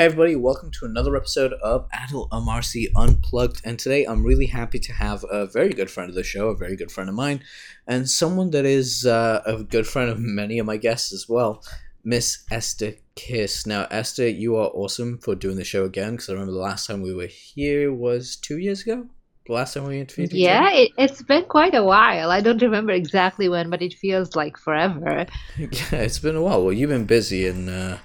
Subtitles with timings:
[0.00, 3.60] Hey everybody, welcome to another episode of Adela Marcy Unplugged.
[3.66, 6.56] And today I'm really happy to have a very good friend of the show, a
[6.56, 7.42] very good friend of mine,
[7.86, 11.62] and someone that is uh, a good friend of many of my guests as well,
[12.02, 13.66] Miss Esther Kiss.
[13.66, 16.86] Now, Esther, you are awesome for doing the show again because I remember the last
[16.86, 19.06] time we were here was two years ago.
[19.44, 20.32] The last time we interviewed.
[20.32, 22.30] each Yeah, it, it's been quite a while.
[22.30, 25.26] I don't remember exactly when, but it feels like forever.
[25.58, 26.64] Yeah, it's been a while.
[26.64, 27.96] Well, you've been busy, and uh,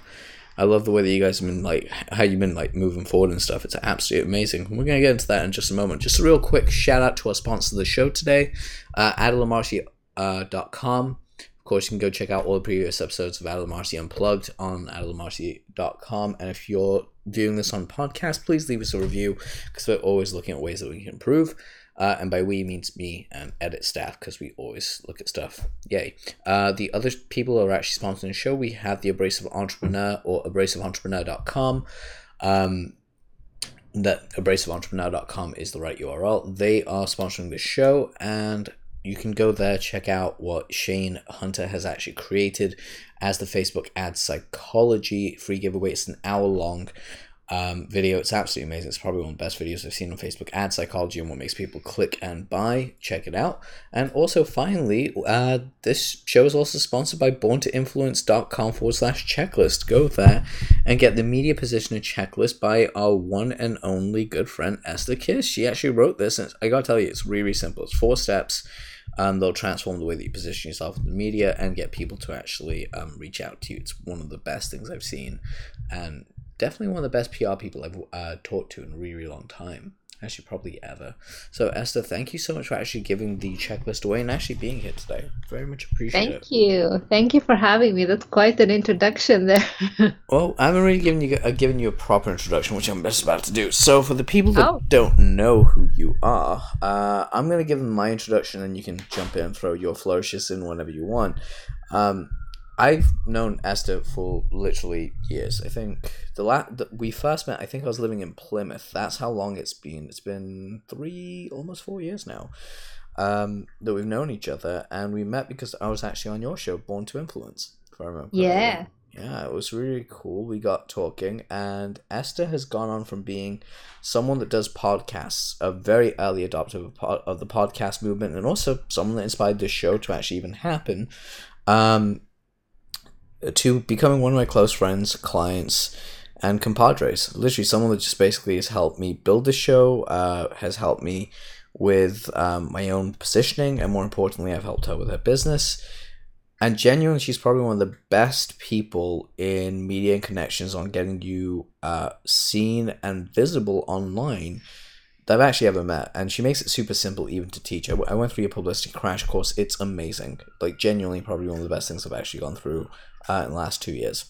[0.58, 3.04] I love the way that you guys have been like how you've been like moving
[3.04, 3.64] forward and stuff.
[3.64, 4.68] It's absolutely amazing.
[4.70, 6.02] We're gonna get into that in just a moment.
[6.02, 8.52] Just a real quick shout out to our sponsor of the show today,
[8.94, 11.18] uh, AdelaMarcy.com.
[11.38, 14.86] Of course, you can go check out all the previous episodes of Adela Unplugged on
[14.86, 16.36] AdelaMarcy.com.
[16.38, 20.32] And if you're viewing this on podcast, please leave us a review because we're always
[20.32, 21.56] looking at ways that we can improve.
[21.98, 25.66] Uh, and by we means me and edit staff because we always look at stuff.
[25.88, 26.14] Yay.
[26.44, 30.44] Uh, the other people are actually sponsoring the show, we have the Abrasive Entrepreneur or
[30.44, 31.86] abrasiveentrepreneur.com.
[32.40, 32.92] Um,
[33.94, 36.54] that abrasiveentrepreneur.com is the right URL.
[36.56, 38.68] They are sponsoring the show, and
[39.02, 42.78] you can go there, check out what Shane Hunter has actually created
[43.20, 45.92] as the Facebook ad psychology free giveaway.
[45.92, 46.88] It's an hour long
[47.48, 48.18] um, video.
[48.18, 48.88] It's absolutely amazing.
[48.88, 50.50] It's probably one of the best videos I've seen on Facebook.
[50.52, 52.94] Ad psychology and what makes people click and buy.
[53.00, 53.60] Check it out.
[53.92, 59.86] And also, finally, uh, this show is also sponsored by borntoinfluence.com forward slash checklist.
[59.86, 60.44] Go there
[60.84, 65.46] and get the media positioner checklist by our one and only good friend Esther Kiss.
[65.46, 67.84] She actually wrote this, and I gotta tell you, it's really, simple.
[67.84, 68.66] It's four steps.
[69.18, 72.18] And they'll transform the way that you position yourself in the media and get people
[72.18, 73.78] to actually um, reach out to you.
[73.78, 75.40] It's one of the best things I've seen,
[75.90, 76.26] and
[76.58, 79.28] definitely one of the best PR people I've uh, talked to in a really, really
[79.28, 79.94] long time.
[80.22, 81.14] Actually, probably ever.
[81.50, 84.80] So, Esther, thank you so much for actually giving the checklist away and actually being
[84.80, 85.28] here today.
[85.50, 86.30] Very much appreciate it.
[86.32, 87.02] Thank you.
[87.10, 88.06] Thank you for having me.
[88.06, 89.62] That's quite an introduction there.
[90.30, 93.22] Well, I haven't really given you uh, given you a proper introduction, which I'm just
[93.24, 93.70] about to do.
[93.70, 94.80] So, for the people that Oh.
[94.88, 98.82] don't know who you are, uh, I'm going to give them my introduction, and you
[98.82, 101.36] can jump in and throw your flourishes in whenever you want.
[101.92, 102.30] Um,
[102.78, 105.62] I've known Esther for literally years.
[105.64, 107.60] I think the la- the, we first met.
[107.60, 108.90] I think I was living in Plymouth.
[108.92, 110.06] That's how long it's been.
[110.06, 112.50] It's been three, almost four years now.
[113.18, 116.58] Um, that we've known each other, and we met because I was actually on your
[116.58, 117.76] show, Born to Influence.
[117.90, 118.30] If I remember.
[118.32, 118.86] Yeah.
[119.12, 120.44] Yeah, it was really cool.
[120.44, 123.62] We got talking, and Esther has gone on from being
[124.02, 128.80] someone that does podcasts, a very early adopter of, of the podcast movement, and also
[128.88, 131.08] someone that inspired this show to actually even happen,
[131.66, 132.20] um,
[133.54, 135.96] to becoming one of my close friends, clients,
[136.42, 137.34] and compadres.
[137.36, 141.30] Literally, someone that just basically has helped me build the show, uh, has helped me
[141.78, 145.82] with um, my own positioning, and more importantly, I've helped her with her business.
[146.58, 151.20] And genuinely, she's probably one of the best people in media and connections on getting
[151.20, 154.62] you uh, seen and visible online
[155.34, 156.10] I've actually ever met.
[156.14, 157.88] And she makes it super simple even to teach.
[157.88, 159.56] I, w- I went through your publicity crash course.
[159.58, 160.40] It's amazing.
[160.60, 162.88] Like, genuinely, probably one of the best things I've actually gone through
[163.28, 164.26] uh, in the last two years.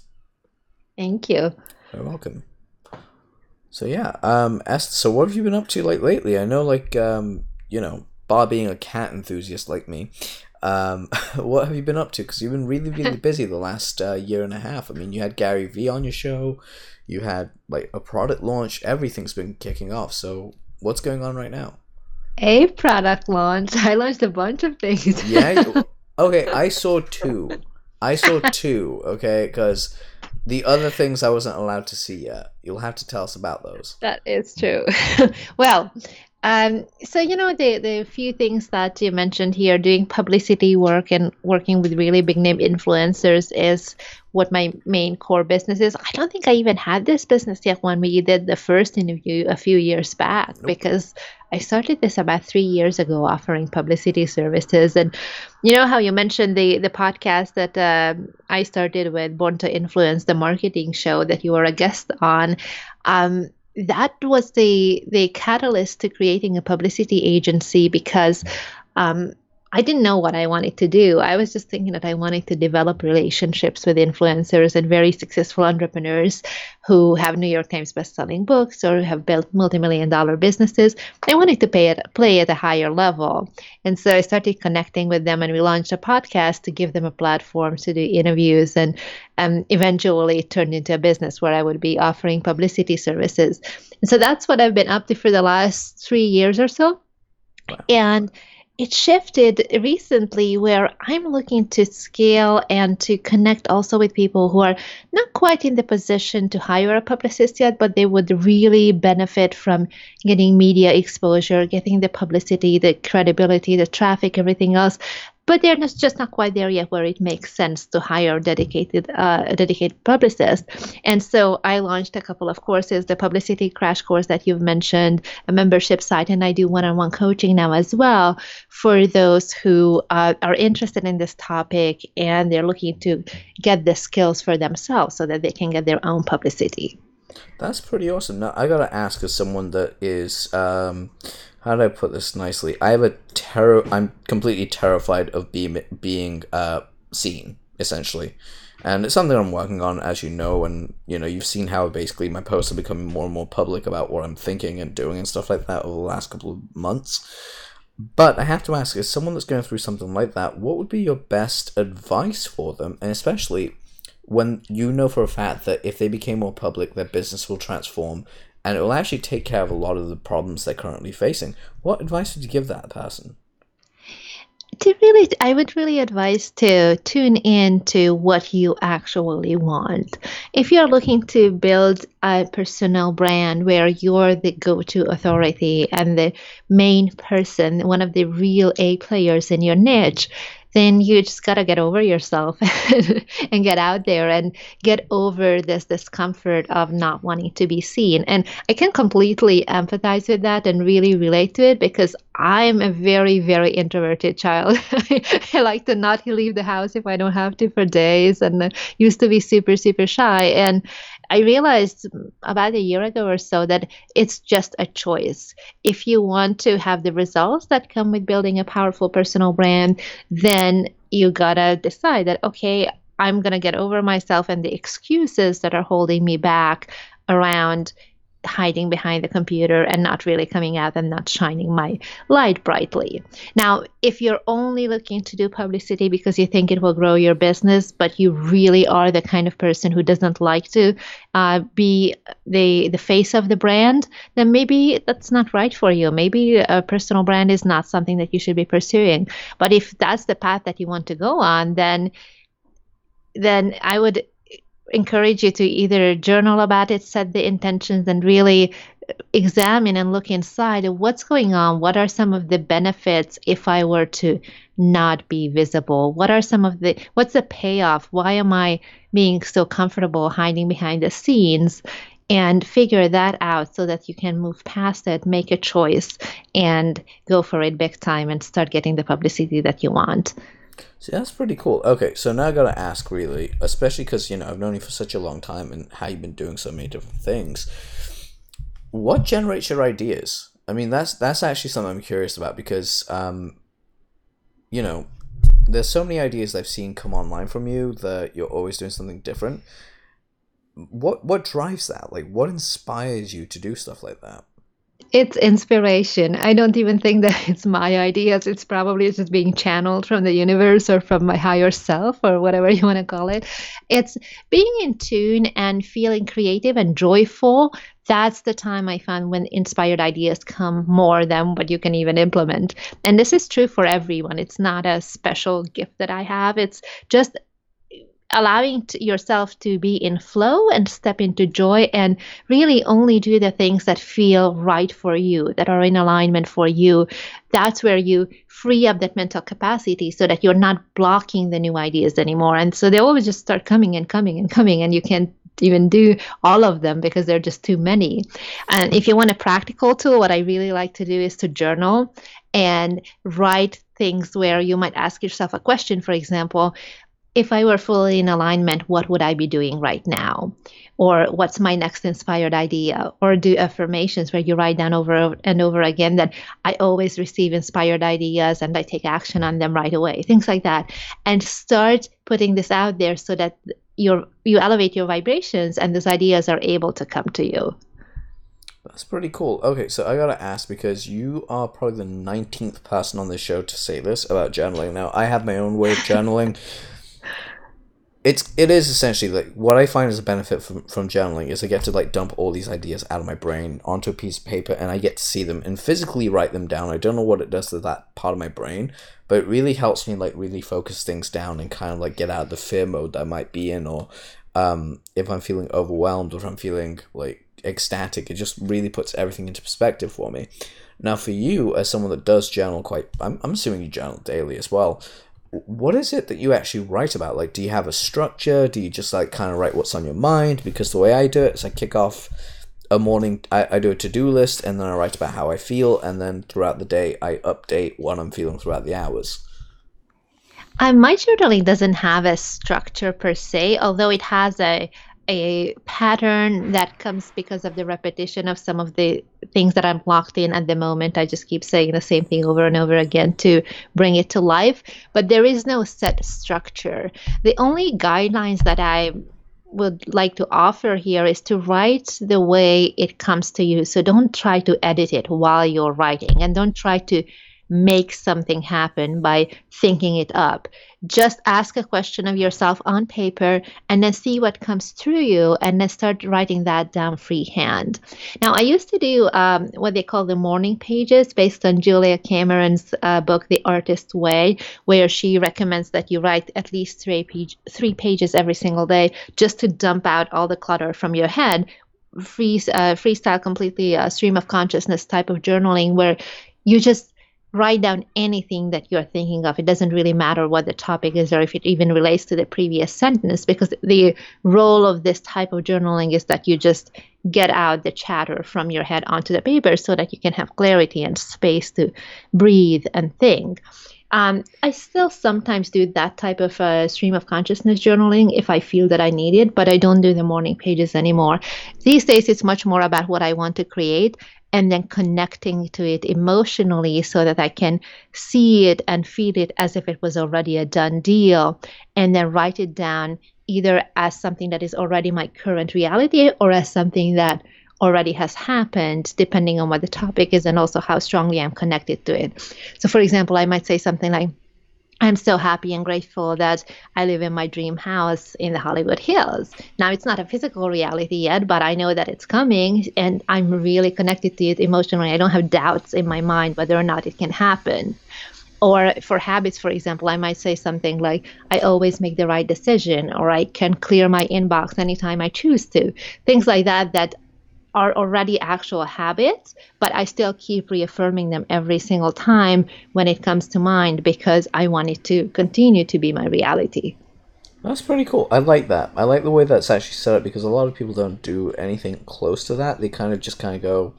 [0.97, 1.55] Thank you.
[1.93, 2.45] You're welcome.
[3.71, 6.39] So yeah, um, Esther, so what have you been up to like lately?
[6.39, 10.13] I know, like, um, you know, bar being a cat enthusiast like me,
[10.63, 12.23] um, what have you been up to?
[12.23, 14.91] Because you've been really, really busy the last uh, year and a half.
[14.91, 16.59] I mean, you had Gary Vee on your show,
[17.07, 20.15] you had like a product launch, everything's been kicking off.
[20.15, 21.75] So what's going on right now?
[22.39, 23.71] A product launch.
[23.77, 25.29] I launched a bunch of things.
[25.29, 25.83] Yeah.
[26.19, 27.51] okay, I saw two.
[28.03, 29.03] I saw two.
[29.05, 29.99] Okay, because
[30.47, 32.53] the other things I wasn't allowed to see yet.
[32.63, 33.97] You'll have to tell us about those.
[34.01, 34.85] That is true.
[35.57, 35.93] well,
[36.47, 41.11] um, so you know the the few things that you mentioned here, doing publicity work
[41.11, 43.97] and working with really big name influencers is
[44.31, 45.97] what my main core business is.
[45.97, 49.47] I don't think I even had this business yet when we did the first interview
[49.49, 50.67] a few years back Nope.
[50.67, 51.17] because
[51.51, 54.95] I started this about three years ago, offering publicity services.
[54.95, 55.17] And
[55.65, 59.77] you know how you mentioned the the podcast that um, I started with Born to
[59.77, 62.57] Influence, the marketing show that you were a guest on.
[63.05, 68.45] Um, that was the the catalyst to creating a publicity agency because
[68.97, 69.33] um,
[69.77, 71.19] I didn't know what I wanted to do.
[71.19, 75.65] I was just thinking that I wanted to develop relationships with influencers and very successful
[75.65, 76.43] entrepreneurs
[76.87, 80.97] who have New York Times best-selling books or have built multi-million dollar businesses.
[81.29, 83.53] I wanted to pay at, play at a higher level,
[83.85, 87.05] and so I started connecting with them, and we launched a podcast to give them
[87.05, 88.99] a platform to do interviews, and
[89.37, 93.61] um, eventually it turned into a business where I would be offering publicity services.
[94.01, 96.99] And so that's what I've been up to for the last three years or so.
[97.91, 98.31] And
[98.79, 104.61] it shifted recently where I'm looking to scale and to connect also with people who
[104.61, 104.77] are
[105.13, 109.55] not quite in the position to hire a publicist yet, but they would really benefit
[109.55, 109.89] from
[110.21, 114.99] getting media exposure, getting the publicity, the credibility, the traffic, everything else
[115.47, 119.45] but they're just not quite there yet where it makes sense to hire dedicated uh,
[119.55, 120.65] dedicated publicist
[121.05, 125.25] and so i launched a couple of courses the publicity crash course that you've mentioned
[125.49, 128.39] a membership site and i do one-on-one coaching now as well
[128.69, 133.23] for those who uh, are interested in this topic and they're looking to
[133.61, 136.99] get the skills for themselves so that they can get their own publicity.
[137.59, 138.39] That's pretty awesome.
[138.39, 141.11] Now i gotta ask as someone that is um,
[141.67, 142.77] how do I put this nicely?
[142.81, 143.83] I have a terror.
[143.93, 146.83] I'm completely terrified of being being uh,
[147.13, 148.37] seen, essentially,
[148.85, 150.65] and it's something I'm working on, as you know.
[150.65, 153.85] And you know, you've seen how basically my posts are becoming more and more public
[153.85, 156.77] about what I'm thinking and doing and stuff like that over the last couple of
[156.77, 157.29] months.
[157.99, 160.89] But I have to ask, as someone that's going through something like that, what would
[160.89, 163.75] be your best advice for them, and especially
[164.23, 167.57] when you know for a fact that if they became more public, their business will
[167.57, 168.25] transform
[168.67, 171.55] and it will actually take care of a lot of the problems they're currently facing.
[171.83, 173.37] What advice would you give that person?
[174.81, 180.19] To really, I would really advise to tune in to what you actually want.
[180.53, 186.19] If you're looking to build a personal brand where you're the go to authority and
[186.19, 186.33] the
[186.69, 190.29] main person, one of the real A players in your niche,
[190.77, 192.59] then you just got to get over yourself
[193.51, 198.25] and get out there and get over this discomfort of not wanting to be seen.
[198.25, 202.91] And I can completely empathize with that and really relate to it because I'm a
[202.93, 204.79] very, very introverted child.
[205.55, 208.63] I like to not leave the house if I don't have to for days and
[208.63, 208.69] uh,
[208.99, 210.45] used to be super, super shy.
[210.45, 210.87] And
[211.31, 212.07] I realized
[212.43, 215.55] about a year ago or so that it's just a choice.
[215.83, 220.01] If you want to have the results that come with building a powerful personal brand,
[220.31, 222.89] then you gotta decide that, okay,
[223.19, 226.93] I'm gonna get over myself and the excuses that are holding me back
[227.29, 227.93] around
[228.47, 231.99] hiding behind the computer and not really coming out and not shining my
[232.29, 233.23] light brightly.
[233.55, 237.35] Now, if you're only looking to do publicity because you think it will grow your
[237.35, 240.95] business, but you really are the kind of person who doesn't like to
[241.35, 242.15] uh, be
[242.47, 246.11] the the face of the brand, then maybe that's not right for you.
[246.11, 249.29] Maybe a personal brand is not something that you should be pursuing.
[249.59, 252.13] But if that's the path that you want to go on, then
[253.35, 254.27] then I would
[254.93, 258.75] encourage you to either journal about it, set the intentions, and really
[259.33, 261.81] examine and look inside what's going on.
[261.81, 264.41] What are some of the benefits if I were to
[264.77, 266.13] not be visible?
[266.13, 268.09] What are some of the, what's the payoff?
[268.11, 268.81] Why am I
[269.13, 271.83] being so comfortable hiding behind the scenes?
[272.29, 276.19] And figure that out so that you can move past it, make a choice,
[276.57, 280.35] and go for it big time and start getting the publicity that you want.
[280.99, 281.83] See, that's pretty cool.
[281.85, 284.91] Okay, so now I gotta ask, really, especially because you know I've known you for
[284.91, 287.69] such a long time and how you've been doing so many different things.
[288.91, 290.51] What generates your ideas?
[290.69, 293.57] I mean, that's that's actually something I'm curious about because, um,
[294.71, 295.07] you know,
[295.69, 299.21] there's so many ideas I've seen come online from you that you're always doing something
[299.21, 299.63] different.
[300.75, 302.13] What what drives that?
[302.13, 304.45] Like, what inspires you to do stuff like that?
[305.13, 306.37] It's inspiration.
[306.37, 308.47] I don't even think that it's my ideas.
[308.47, 312.71] It's probably just being channeled from the universe or from my higher self or whatever
[312.71, 313.47] you want to call it.
[313.89, 314.17] It's
[314.51, 317.75] being in tune and feeling creative and joyful.
[318.07, 322.19] That's the time I find when inspired ideas come more than what you can even
[322.19, 322.75] implement.
[323.05, 324.39] And this is true for everyone.
[324.39, 326.59] It's not a special gift that I have.
[326.59, 327.37] It's just
[328.31, 332.17] allowing to yourself to be in flow and step into joy and
[332.49, 336.67] really only do the things that feel right for you that are in alignment for
[336.67, 337.07] you
[337.53, 341.77] that's where you free up that mental capacity so that you're not blocking the new
[341.77, 345.01] ideas anymore and so they always just start coming and coming and coming and you
[345.01, 348.25] can't even do all of them because they're just too many.
[348.69, 351.49] And if you want a practical tool, what I really like to do is to
[351.49, 352.15] journal
[352.53, 356.75] and write things where you might ask yourself a question, for example,
[357.37, 360.53] if I were fully in alignment, what would I be doing right now?
[360.97, 363.13] Or what's my next inspired idea?
[363.21, 366.33] Or do affirmations where you write down over and over again that
[366.65, 370.23] I always receive inspired ideas and I take action on them right away.
[370.23, 370.91] Things like that.
[371.27, 373.59] And start putting this out there so that
[373.99, 377.77] you you elevate your vibrations and those ideas are able to come to you.
[378.85, 379.61] That's pretty cool.
[379.63, 383.61] Okay, so I gotta ask because you are probably the 19th person on this show
[383.61, 384.95] to say this about journaling.
[384.95, 386.57] Now, I have my own way of journaling.
[388.27, 391.63] it's it is essentially like what I find as a benefit from, from journaling is
[391.63, 394.37] I get to like dump all these ideas out of my brain onto a piece
[394.37, 396.91] of paper and I get to see them and physically write them down.
[396.91, 398.93] I don't know what it does to that part of my brain,
[399.29, 402.29] but it really helps me like really focus things down and kind of like get
[402.29, 404.09] out of the fear mode that I might be in or
[404.57, 409.15] um, if I'm feeling overwhelmed or if I'm feeling like ecstatic, it just really puts
[409.15, 410.49] everything into perspective for me.
[410.99, 414.57] Now, for you, as someone that does journal quite, I'm, I'm assuming you journal daily
[414.57, 415.01] as well
[415.67, 417.37] what is it that you actually write about?
[417.37, 418.69] Like, do you have a structure?
[418.69, 420.63] Do you just like kind of write what's on your mind?
[420.65, 422.29] Because the way I do it is I kick off
[422.91, 425.51] a morning, I, I do a to do list and then I write about how
[425.51, 429.45] I feel, and then throughout the day, I update what I'm feeling throughout the hours.
[430.79, 434.91] Uh, my journaling doesn't have a structure per se, although it has a
[435.29, 440.03] a pattern that comes because of the repetition of some of the things that I'm
[440.07, 441.19] locked in at the moment.
[441.19, 443.63] I just keep saying the same thing over and over again to
[443.95, 444.83] bring it to life.
[445.13, 447.11] But there is no set structure.
[447.43, 449.13] The only guidelines that I
[449.67, 453.85] would like to offer here is to write the way it comes to you.
[453.85, 457.25] So don't try to edit it while you're writing and don't try to
[457.69, 460.69] make something happen by thinking it up.
[461.07, 465.57] Just ask a question of yourself on paper and then see what comes through you
[465.61, 468.01] and then start writing that down freehand.
[468.41, 472.19] Now, I used to do um, what they call the morning pages based on Julia
[472.19, 477.25] Cameron's uh, book, The Artist's Way, where she recommends that you write at least three,
[477.25, 481.29] page, three pages every single day just to dump out all the clutter from your
[481.29, 481.67] head
[482.23, 486.17] free uh, freestyle completely uh, stream of consciousness type of journaling where
[486.65, 487.13] you just
[487.57, 489.59] write down anything that you're thinking of.
[489.59, 492.45] It doesn't really matter what the topic is or if it even relates to the
[492.47, 496.93] previous sentence, because the role of this type of journaling is that you just
[497.31, 500.55] get out the chatter from your head onto the paper so that you can have
[500.57, 501.91] clarity and space to
[502.33, 503.63] breathe and think.
[504.11, 508.61] Um, I still sometimes do that type of uh, stream of consciousness journaling if I
[508.61, 511.41] feel that I need it, but I don't do the morning pages anymore.
[511.85, 514.17] These days, it's much more about what I want to create
[514.53, 517.81] and then connecting to it emotionally so that I can
[518.13, 521.61] see it and feel it as if it was already a done deal,
[521.97, 526.53] and then write it down either as something that is already my current reality or
[526.53, 527.43] as something that
[527.81, 532.05] already has happened, depending on what the topic is and also how strongly I'm connected
[532.07, 532.57] to it.
[532.79, 534.31] So, for example, I might say something like,
[534.99, 536.65] I'm so happy and grateful that
[536.97, 539.55] I live in my dream house in the Hollywood Hills.
[539.79, 543.51] Now, it's not a physical reality yet, but I know that it's coming and I'm
[543.51, 545.11] really connected to it emotionally.
[545.11, 547.99] I don't have doubts in my mind whether or not it can happen.
[548.63, 552.47] Or for habits, for example, I might say something like, I always make the right
[552.47, 555.93] decision, or I can clear my inbox anytime I choose to.
[556.25, 557.17] Things like that that
[557.77, 563.23] are already actual habits, but I still keep reaffirming them every single time when it
[563.23, 566.97] comes to mind because I want it to continue to be my reality.
[567.63, 568.29] That's pretty cool.
[568.31, 568.93] I like that.
[568.97, 571.53] I like the way that's actually set up because a lot of people don't do
[571.53, 572.81] anything close to that.
[572.81, 573.95] They kind of just kind of go,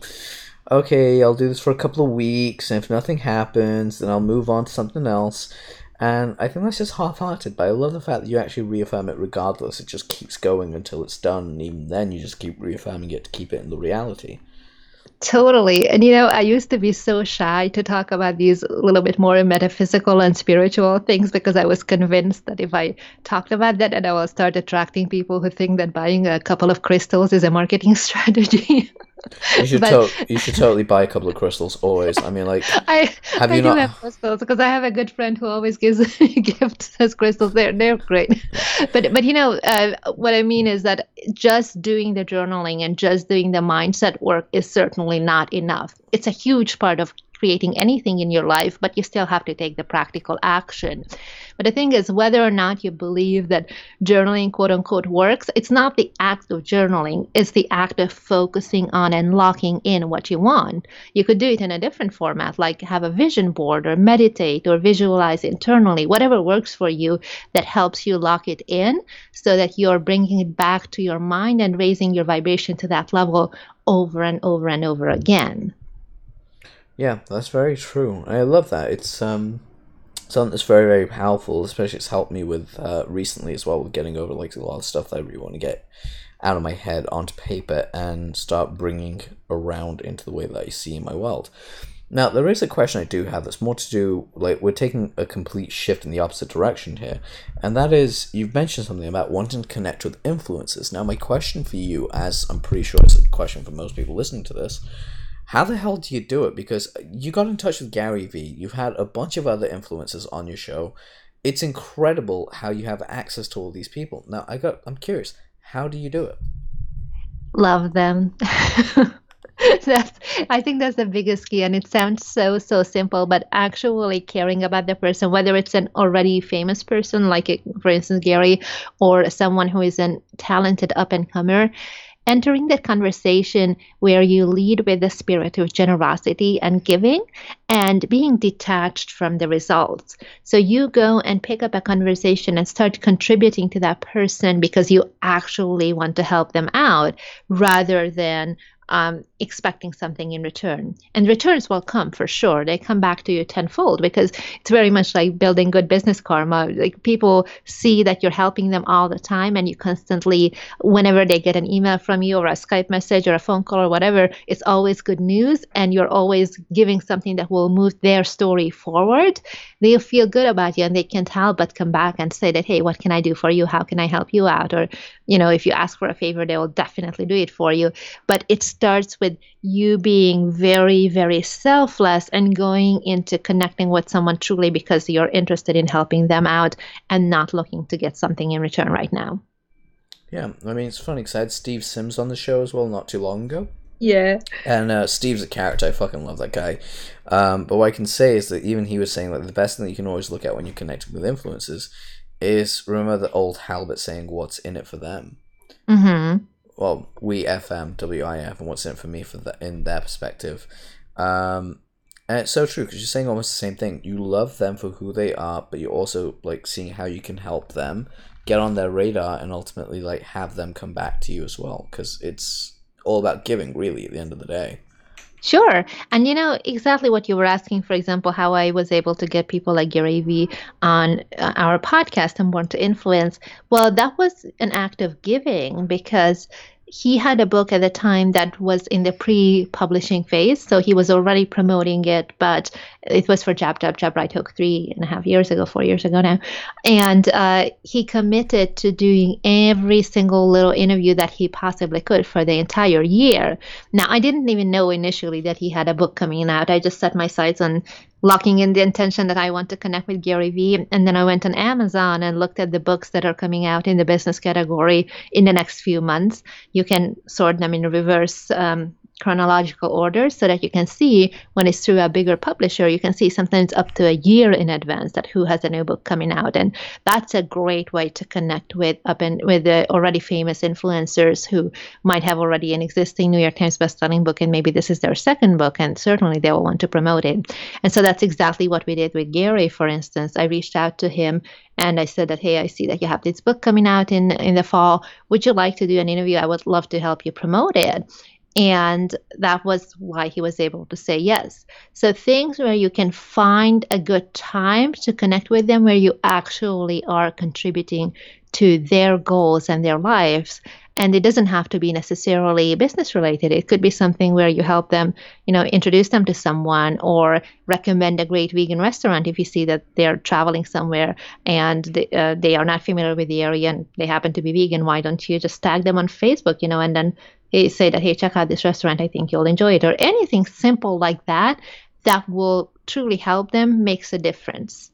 [0.71, 4.19] okay, I'll do this for a couple of weeks, and if nothing happens, then I'll
[4.19, 5.53] move on to something else.
[5.99, 8.63] And I think that's just half hearted, but I love the fact that you actually
[8.63, 9.79] reaffirm it regardless.
[9.79, 13.23] It just keeps going until it's done, and even then, you just keep reaffirming it
[13.23, 14.39] to keep it in the reality.
[15.19, 15.89] Totally.
[15.89, 19.01] And you know, I used to be so shy to talk about these a little
[19.01, 23.79] bit more metaphysical and spiritual things because I was convinced that if I talked about
[23.79, 27.33] that, and I will start attracting people who think that buying a couple of crystals
[27.33, 28.91] is a marketing strategy.
[29.57, 32.17] You should but, to- you should totally buy a couple of crystals always.
[32.21, 33.73] I mean, like, I have you I not?
[33.73, 37.53] do have crystals because I have a good friend who always gives gifts as crystals.
[37.53, 38.29] They're they're great,
[38.93, 42.97] but but you know uh, what I mean is that just doing the journaling and
[42.97, 45.93] just doing the mindset work is certainly not enough.
[46.11, 49.53] It's a huge part of creating anything in your life, but you still have to
[49.53, 51.05] take the practical action.
[51.57, 53.71] But the thing is, whether or not you believe that
[54.03, 58.89] journaling, quote unquote, works, it's not the act of journaling, it's the act of focusing
[58.91, 60.87] on and locking in what you want.
[61.13, 64.67] You could do it in a different format, like have a vision board or meditate
[64.67, 67.19] or visualize internally, whatever works for you
[67.53, 69.01] that helps you lock it in
[69.31, 73.13] so that you're bringing it back to your mind and raising your vibration to that
[73.13, 73.53] level
[73.87, 75.73] over and over and over again.
[76.97, 78.23] Yeah, that's very true.
[78.27, 78.91] I love that.
[78.91, 79.61] It's um
[80.27, 81.63] something that's very very powerful.
[81.63, 84.77] Especially it's helped me with uh, recently as well with getting over like a lot
[84.77, 85.87] of stuff that I really want to get
[86.41, 90.69] out of my head onto paper and start bringing around into the way that I
[90.69, 91.49] see my world.
[92.09, 95.13] Now there is a question I do have that's more to do like we're taking
[95.17, 97.19] a complete shift in the opposite direction here,
[97.61, 100.91] and that is you've mentioned something about wanting to connect with influences.
[100.91, 104.15] Now my question for you, as I'm pretty sure it's a question for most people
[104.15, 104.79] listening to this,
[105.47, 106.55] how the hell do you do it?
[106.55, 110.27] Because you got in touch with Gary Vee, you've had a bunch of other influencers
[110.29, 110.93] on your show,
[111.41, 114.25] it's incredible how you have access to all these people.
[114.27, 115.35] Now, I got, I'm curious,
[115.71, 116.37] how do you do it?
[117.53, 118.35] Love them.
[119.85, 120.19] that's
[120.51, 124.63] i think that's the biggest key and it sounds so so simple but actually caring
[124.63, 128.61] about the person whether it's an already famous person like for instance gary
[128.99, 131.71] or someone who is a talented up and comer
[132.27, 137.23] entering the conversation where you lead with the spirit of generosity and giving
[137.69, 140.17] and being detached from the results.
[140.43, 144.91] So you go and pick up a conversation and start contributing to that person because
[144.91, 147.15] you actually want to help them out
[147.47, 148.57] rather than
[148.89, 150.95] um, expecting something in return.
[151.13, 152.65] And returns will come for sure.
[152.65, 156.67] They come back to you tenfold because it's very much like building good business karma.
[156.67, 161.39] Like people see that you're helping them all the time, and you constantly, whenever they
[161.39, 164.29] get an email from you or a Skype message or a phone call or whatever,
[164.47, 169.39] it's always good news, and you're always giving something that will move their story forward.
[169.81, 172.65] They'll feel good about you, and they can't help but come back and say that,
[172.65, 173.65] hey, what can I do for you?
[173.65, 174.73] How can I help you out?
[174.73, 174.87] Or,
[175.25, 177.91] you know, if you ask for a favor, they will definitely do it for you.
[178.25, 179.26] But it starts with
[179.61, 185.75] you being very, very selfless and going into connecting with someone truly because you're interested
[185.75, 186.75] in helping them out
[187.09, 189.41] and not looking to get something in return right now.
[190.31, 192.87] Yeah, I mean, it's funny because I had Steve Sims on the show as well
[192.87, 193.67] not too long ago.
[193.99, 194.39] Yeah.
[194.65, 195.87] And uh, Steve's a character.
[195.87, 196.79] I fucking love that guy.
[197.27, 199.77] Um, but what I can say is that even he was saying that the best
[199.77, 201.89] thing that you can always look at when you're connecting with influencers
[202.39, 205.37] is remember the old Halbert saying, "What's in it for them."
[205.89, 206.45] Mm-hmm
[206.77, 210.67] well, we FM, WIF, and what's in it for me for the, in their perspective.
[211.17, 211.79] Um,
[212.29, 214.01] and it's so true because you're saying almost the same thing.
[214.03, 217.37] You love them for who they are, but you're also like seeing how you can
[217.37, 218.07] help them
[218.45, 221.87] get on their radar and ultimately like have them come back to you as well
[221.91, 224.79] because it's all about giving really at the end of the day.
[225.41, 225.85] Sure.
[226.11, 229.27] And you know exactly what you were asking, for example, how I was able to
[229.27, 230.49] get people like Gary Vee
[230.81, 233.39] on uh, our podcast and Born to Influence.
[233.69, 236.47] Well, that was an act of giving because
[236.87, 240.93] he had a book at the time that was in the pre-publishing phase, so he
[240.93, 242.71] was already promoting it, but
[243.03, 245.83] it was for Jab Jab Jab Right Hook three and a half years ago, four
[245.83, 246.39] years ago now,
[246.85, 252.45] and uh, he committed to doing every single little interview that he possibly could for
[252.45, 253.57] the entire year.
[253.91, 256.69] Now, I didn't even know initially that he had a book coming out.
[256.69, 257.83] I just set my sights on
[258.21, 260.87] locking in the intention that I want to connect with Gary Vee.
[260.91, 263.87] And then I went on Amazon and looked at the books that are coming out
[263.87, 266.43] in the business category in the next few months.
[266.73, 271.65] You can sort them in reverse um, chronological order so that you can see when
[271.67, 275.13] it's through a bigger publisher you can see sometimes up to a year in advance
[275.13, 276.75] that who has a new book coming out and
[277.05, 281.71] that's a great way to connect with up and with the already famous influencers who
[282.03, 285.15] might have already an existing new york times bestselling book and maybe this is their
[285.15, 287.51] second book and certainly they will want to promote it
[287.83, 291.09] and so that's exactly what we did with gary for instance i reached out to
[291.09, 291.41] him
[291.77, 294.31] and I said that, hey, I see that you have this book coming out in
[294.31, 295.05] in the fall.
[295.29, 296.37] Would you like to do an interview?
[296.37, 298.03] I would love to help you promote it.
[298.55, 301.65] And that was why he was able to say yes.
[301.93, 306.13] So, things where you can find a good time to connect with them, where you
[306.23, 308.13] actually are contributing
[308.53, 310.61] to their goals and their lives.
[310.99, 313.51] And it doesn't have to be necessarily business related.
[313.51, 315.13] It could be something where you help them,
[315.45, 319.65] you know, introduce them to someone or recommend a great vegan restaurant if you see
[319.65, 323.85] that they're traveling somewhere and they, uh, they are not familiar with the area and
[323.95, 324.85] they happen to be vegan.
[324.85, 327.15] Why don't you just tag them on Facebook, you know, and then
[327.51, 329.01] say that, hey, check out this restaurant.
[329.01, 331.59] I think you'll enjoy it, or anything simple like that
[332.03, 334.91] that will truly help them makes a difference.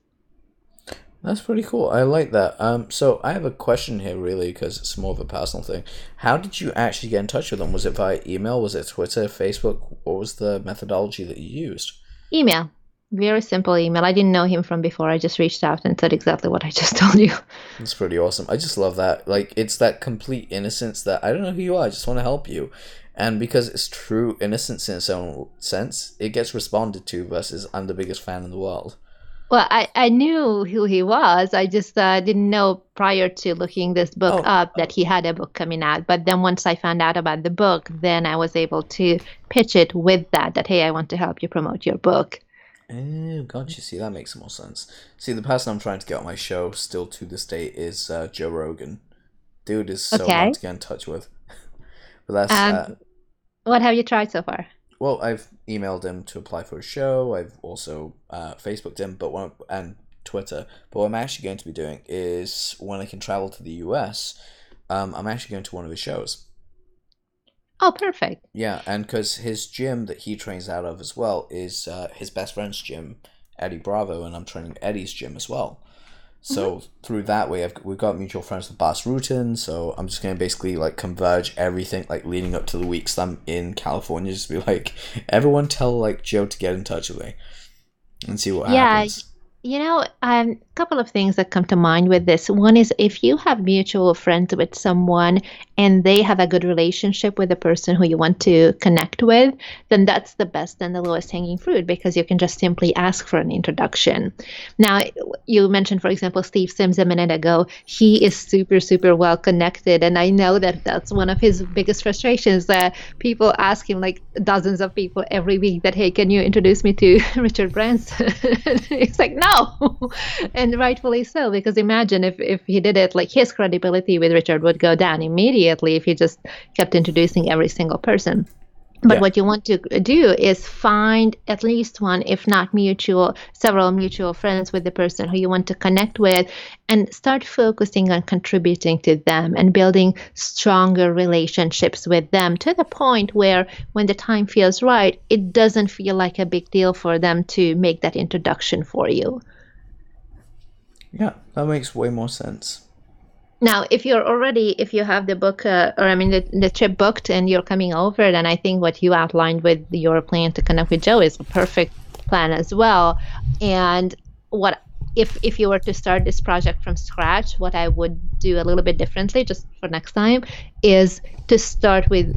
[1.24, 1.90] That's pretty cool.
[1.90, 2.60] I like that.
[2.60, 5.84] Um, so I have a question here, really, because it's more of a personal thing.
[6.18, 7.72] How did you actually get in touch with them?
[7.72, 8.62] Was it via email?
[8.62, 9.96] Was it Twitter, Facebook?
[10.04, 11.94] What was the methodology that you used?
[12.34, 12.72] Email
[13.14, 14.04] very simple email.
[14.04, 15.10] I didn't know him from before.
[15.10, 17.34] I just reached out and said exactly what I just told you.
[17.80, 18.48] That's pretty awesome.
[18.50, 19.28] I just love that.
[19.28, 21.86] Like it's that complete innocence that I don't know who you are.
[21.86, 22.72] I just want to help you.
[23.16, 27.86] And because it's true innocence in its own sense, it gets responded to versus I'm
[27.86, 28.98] the biggest fan in the world.
[29.52, 31.54] Well, I, I knew who he was.
[31.54, 34.50] I just uh, didn't know prior to looking this book oh.
[34.50, 36.08] up that he had a book coming out.
[36.08, 39.76] But then once I found out about the book, then I was able to pitch
[39.76, 42.40] it with that, that, hey, I want to help you promote your book.
[42.92, 43.82] Oh, gotcha.
[43.82, 44.92] See, that makes more sense.
[45.18, 48.10] See, the person I'm trying to get on my show still to this day is
[48.10, 49.00] uh, Joe Rogan.
[49.66, 50.34] Dude is so okay.
[50.34, 51.30] hard to get in touch with.
[52.28, 52.52] but that's.
[52.52, 52.96] Um, uh,
[53.64, 54.68] what have you tried so far?
[55.00, 57.36] Well, I've emailed him to apply for a show.
[57.36, 60.66] I've also uh, Facebooked him, but one and Twitter.
[60.92, 63.72] But what I'm actually going to be doing is when I can travel to the
[63.72, 64.40] US,
[64.90, 66.46] um, I'm actually going to one of his shows.
[67.80, 68.46] Oh, perfect.
[68.54, 72.30] Yeah, and because his gym that he trains out of as well is uh, his
[72.30, 73.18] best friend's gym,
[73.60, 75.80] Eddie Bravo, and I'm training Eddie's gym as well.
[76.46, 76.86] So mm-hmm.
[77.04, 79.58] through that way, I've, we've got mutual friends with Bas Rutten.
[79.58, 83.42] So I'm just gonna basically like converge everything like leading up to the weeks I'm
[83.48, 84.34] in California.
[84.34, 84.94] Just be like,
[85.30, 87.36] everyone tell like Joe to get in touch with me
[88.28, 89.26] and see what yeah, happens.
[89.62, 92.50] Yeah, you know, um, couple of things that come to mind with this.
[92.50, 95.42] One is if you have mutual friends with someone
[95.78, 99.54] and they have a good relationship with the person who you want to connect with,
[99.90, 103.28] then that's the best and the lowest hanging fruit because you can just simply ask
[103.28, 104.34] for an introduction.
[104.78, 105.02] Now,
[105.46, 107.68] you mentioned, for example, Steve Sims a minute ago.
[107.86, 110.04] He is super, super well connected.
[110.04, 114.22] And I know that that's one of his biggest frustrations that people ask him, like
[114.44, 118.32] dozens of people every week, that, hey, can you introduce me to Richard Branson?
[118.90, 120.12] He's like, no
[120.64, 124.64] and rightfully so, because imagine if, if he did it, like his credibility with Richard
[124.64, 126.40] would go down immediately if he just
[126.74, 128.48] kept introducing every single person.
[129.02, 129.20] But yeah.
[129.20, 134.34] what you want to do is find at least one, if not mutual, several mutual
[134.34, 136.50] friends with the person who you want to connect with
[136.88, 142.86] and start focusing on contributing to them and building stronger relationships with them to the
[142.86, 147.20] point where when the time feels right, it doesn't feel like a big deal for
[147.20, 149.42] them to make that introduction for you.
[151.14, 152.82] Yeah, that makes way more sense.
[153.62, 156.70] Now, if you're already, if you have the book, uh, or I mean, the, the
[156.70, 160.52] trip booked and you're coming over, then I think what you outlined with your plan
[160.54, 161.94] to connect with Joe is a perfect
[162.28, 163.20] plan as well.
[163.62, 164.14] And
[164.50, 164.82] what
[165.16, 168.64] if if you were to start this project from scratch, what I would do a
[168.64, 170.44] little bit differently, just for next time,
[170.82, 172.36] is to start with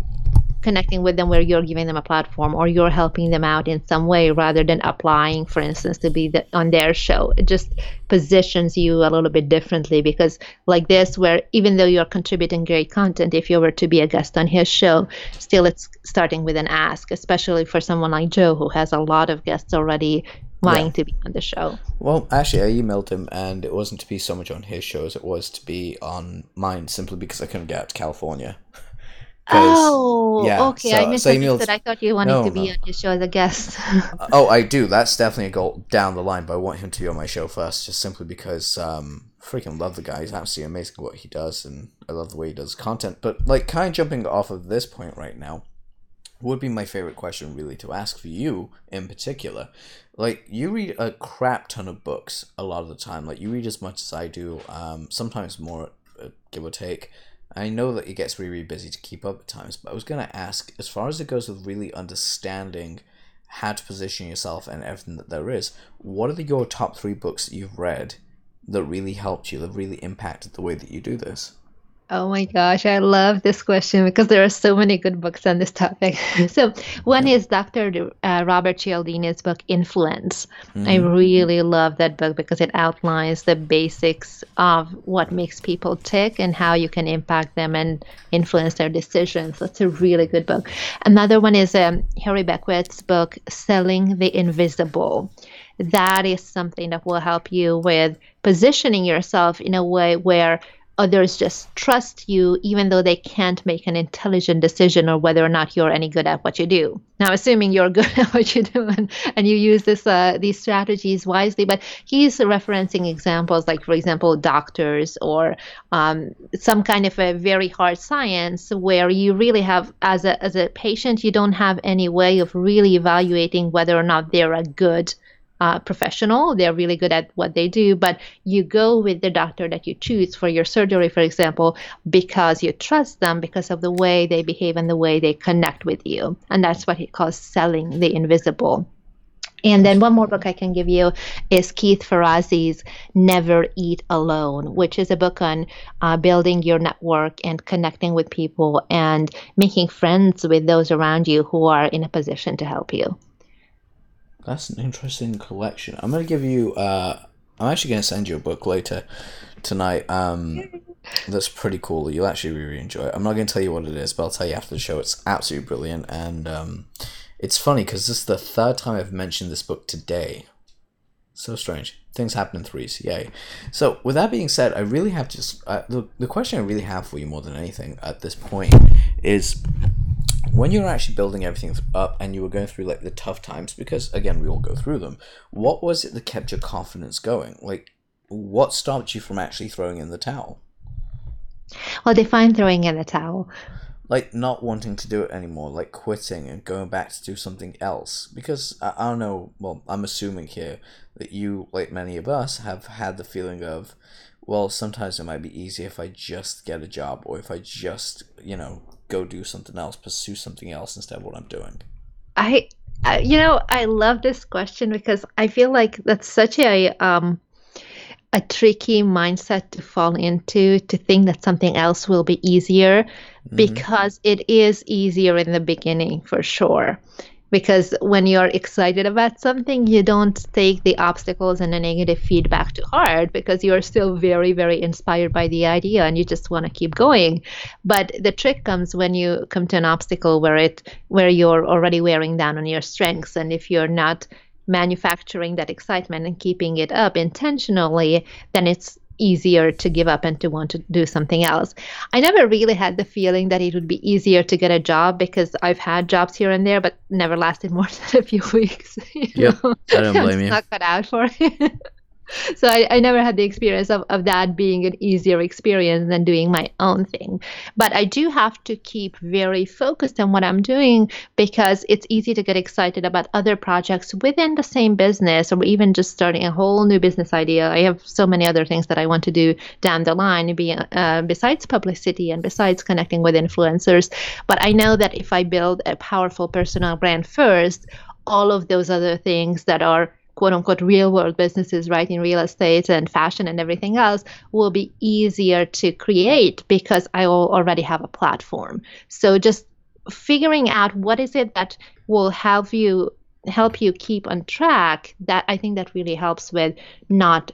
[0.67, 3.81] connecting with them where you're giving them a platform or you're helping them out in
[3.87, 7.73] some way rather than applying for instance to be the, on their show it just
[8.09, 12.91] positions you a little bit differently because like this where even though you're contributing great
[12.91, 15.07] content if you were to be a guest on his show
[15.39, 19.31] still it's starting with an ask especially for someone like joe who has a lot
[19.31, 20.25] of guests already
[20.63, 20.93] wanting yeah.
[20.93, 21.79] to be on the show.
[21.99, 25.05] Well, actually, I emailed him, and it wasn't to be so much on his show
[25.05, 28.57] as it was to be on mine, simply because I couldn't get out to California.
[29.49, 30.91] Oh, yeah, okay.
[30.91, 31.67] So, I misunderstood.
[31.67, 32.73] So I thought you wanted no, to be no.
[32.73, 33.79] on your show as a guest.
[34.33, 34.87] oh, I do.
[34.87, 37.27] That's definitely a goal down the line, but I want him to be on my
[37.27, 40.21] show first, just simply because um, freaking love the guy.
[40.21, 43.19] He's absolutely amazing what he does, and I love the way he does content.
[43.21, 45.63] But like, kind of jumping off of this point right now,
[46.41, 49.69] would be my favorite question really to ask for you in particular.
[50.17, 53.27] Like, you read a crap ton of books a lot of the time.
[53.27, 54.61] Like, you read as much as I do.
[54.69, 57.11] Um, sometimes more, uh, give or take.
[57.57, 59.95] I know that it gets really, really busy to keep up at times, but I
[59.95, 63.01] was going to ask, as far as it goes with really understanding
[63.49, 67.15] how to position yourself and everything that there is, what are the, your top three
[67.15, 68.17] books that you've read
[68.69, 71.53] that really helped you, that really impacted the way that you do this?
[72.09, 75.59] Oh my gosh, I love this question because there are so many good books on
[75.59, 76.15] this topic.
[76.49, 78.13] so, one is Dr.
[78.23, 80.47] Uh, Robert Cialdini's book, Influence.
[80.77, 80.89] Mm-hmm.
[80.89, 86.39] I really love that book because it outlines the basics of what makes people tick
[86.39, 89.59] and how you can impact them and influence their decisions.
[89.59, 90.71] That's a really good book.
[91.05, 95.29] Another one is um, Harry Beckwith's book, Selling the Invisible.
[95.79, 100.61] That is something that will help you with positioning yourself in a way where
[100.99, 105.49] others just trust you even though they can't make an intelligent decision or whether or
[105.49, 107.01] not you're any good at what you do.
[107.21, 110.59] Now assuming you're good at what you do and, and you use this uh, these
[110.59, 115.57] strategies wisely but he's referencing examples like for example doctors or
[115.93, 120.57] um, some kind of a very hard science where you really have as a as
[120.57, 124.63] a patient you don't have any way of really evaluating whether or not they're a
[124.63, 125.15] good
[125.61, 126.55] uh, professional.
[126.55, 129.95] They're really good at what they do, but you go with the doctor that you
[129.95, 131.77] choose for your surgery, for example,
[132.09, 135.85] because you trust them because of the way they behave and the way they connect
[135.85, 136.37] with you.
[136.51, 138.87] And that's what he calls selling the invisible.
[139.65, 141.13] And then one more book I can give you
[141.51, 145.67] is Keith Ferrazzi's Never Eat Alone, which is a book on
[146.03, 151.43] uh, building your network and connecting with people and making friends with those around you
[151.43, 153.19] who are in a position to help you.
[154.47, 155.97] That's an interesting collection.
[155.99, 156.73] I'm gonna give you.
[156.75, 157.21] Uh,
[157.59, 159.03] I'm actually gonna send you a book later
[159.63, 160.09] tonight.
[160.09, 160.83] Um,
[161.29, 162.11] that's pretty cool.
[162.11, 163.15] You'll actually really enjoy it.
[163.15, 165.01] I'm not gonna tell you what it is, but I'll tell you after the show.
[165.01, 166.87] It's absolutely brilliant, and um,
[167.41, 170.47] it's funny because this is the third time I've mentioned this book today.
[171.35, 172.01] So strange.
[172.15, 173.03] Things happen in threes.
[173.05, 173.29] Yay.
[173.71, 176.83] So, with that being said, I really have just uh, the the question I really
[176.83, 178.75] have for you more than anything at this point
[179.23, 179.63] is
[180.53, 183.75] when you're actually building everything up and you were going through like the tough times
[183.75, 185.19] because again we all go through them
[185.51, 187.91] what was it that kept your confidence going like
[188.29, 190.61] what stopped you from actually throwing in the towel
[192.05, 193.49] well define throwing in the towel
[194.09, 197.77] like not wanting to do it anymore, like quitting and going back to do something
[197.81, 198.29] else.
[198.29, 200.79] Because I, I don't know, well, I'm assuming here
[201.17, 203.95] that you, like many of us, have had the feeling of,
[204.43, 207.59] well, sometimes it might be easy if I just get a job or if I
[207.59, 211.81] just, you know, go do something else, pursue something else instead of what I'm doing.
[212.37, 212.69] I,
[213.05, 217.41] I you know, I love this question because I feel like that's such a um
[218.33, 223.57] a tricky mindset to fall into to think that something else will be easier mm-hmm.
[223.57, 226.99] because it is easier in the beginning for sure
[227.51, 232.73] because when you're excited about something you don't take the obstacles and the negative feedback
[232.73, 236.67] to heart because you're still very very inspired by the idea and you just want
[236.67, 237.43] to keep going.
[237.85, 242.01] But the trick comes when you come to an obstacle where it where you're already
[242.01, 243.37] wearing down on your strengths.
[243.37, 244.27] And if you're not
[244.67, 250.41] manufacturing that excitement and keeping it up intentionally then it's easier to give up and
[250.41, 251.75] to want to do something else.
[252.13, 255.19] I never really had the feeling that it would be easier to get a job
[255.19, 258.99] because I've had jobs here and there, but never lasted more than a few weeks.
[259.15, 259.75] yep, know?
[259.93, 260.51] I don't blame you.
[260.51, 261.73] Not cut out for it
[262.57, 266.25] so I, I never had the experience of, of that being an easier experience than
[266.25, 267.41] doing my own thing.
[267.77, 272.35] But i do have to keep very focused on what i'm doing because it's easy
[272.35, 276.51] to get excited about other projects within the same business or even just starting a
[276.51, 277.71] whole new business idea.
[277.71, 280.73] I have so many other things that i want to do down the line be,
[280.73, 284.13] uh, besides publicity and besides connecting with influencers.
[284.47, 287.87] But i know that if i build a powerful personal brand first
[288.27, 292.39] all of those other things that are quote unquote real world businesses, right, in real
[292.39, 294.23] estate and fashion and everything else,
[294.53, 298.83] will be easier to create because I already have a platform.
[299.09, 299.67] So just
[300.11, 303.11] figuring out what is it that will help you
[303.49, 306.75] help you keep on track that i think that really helps with
[307.09, 307.53] not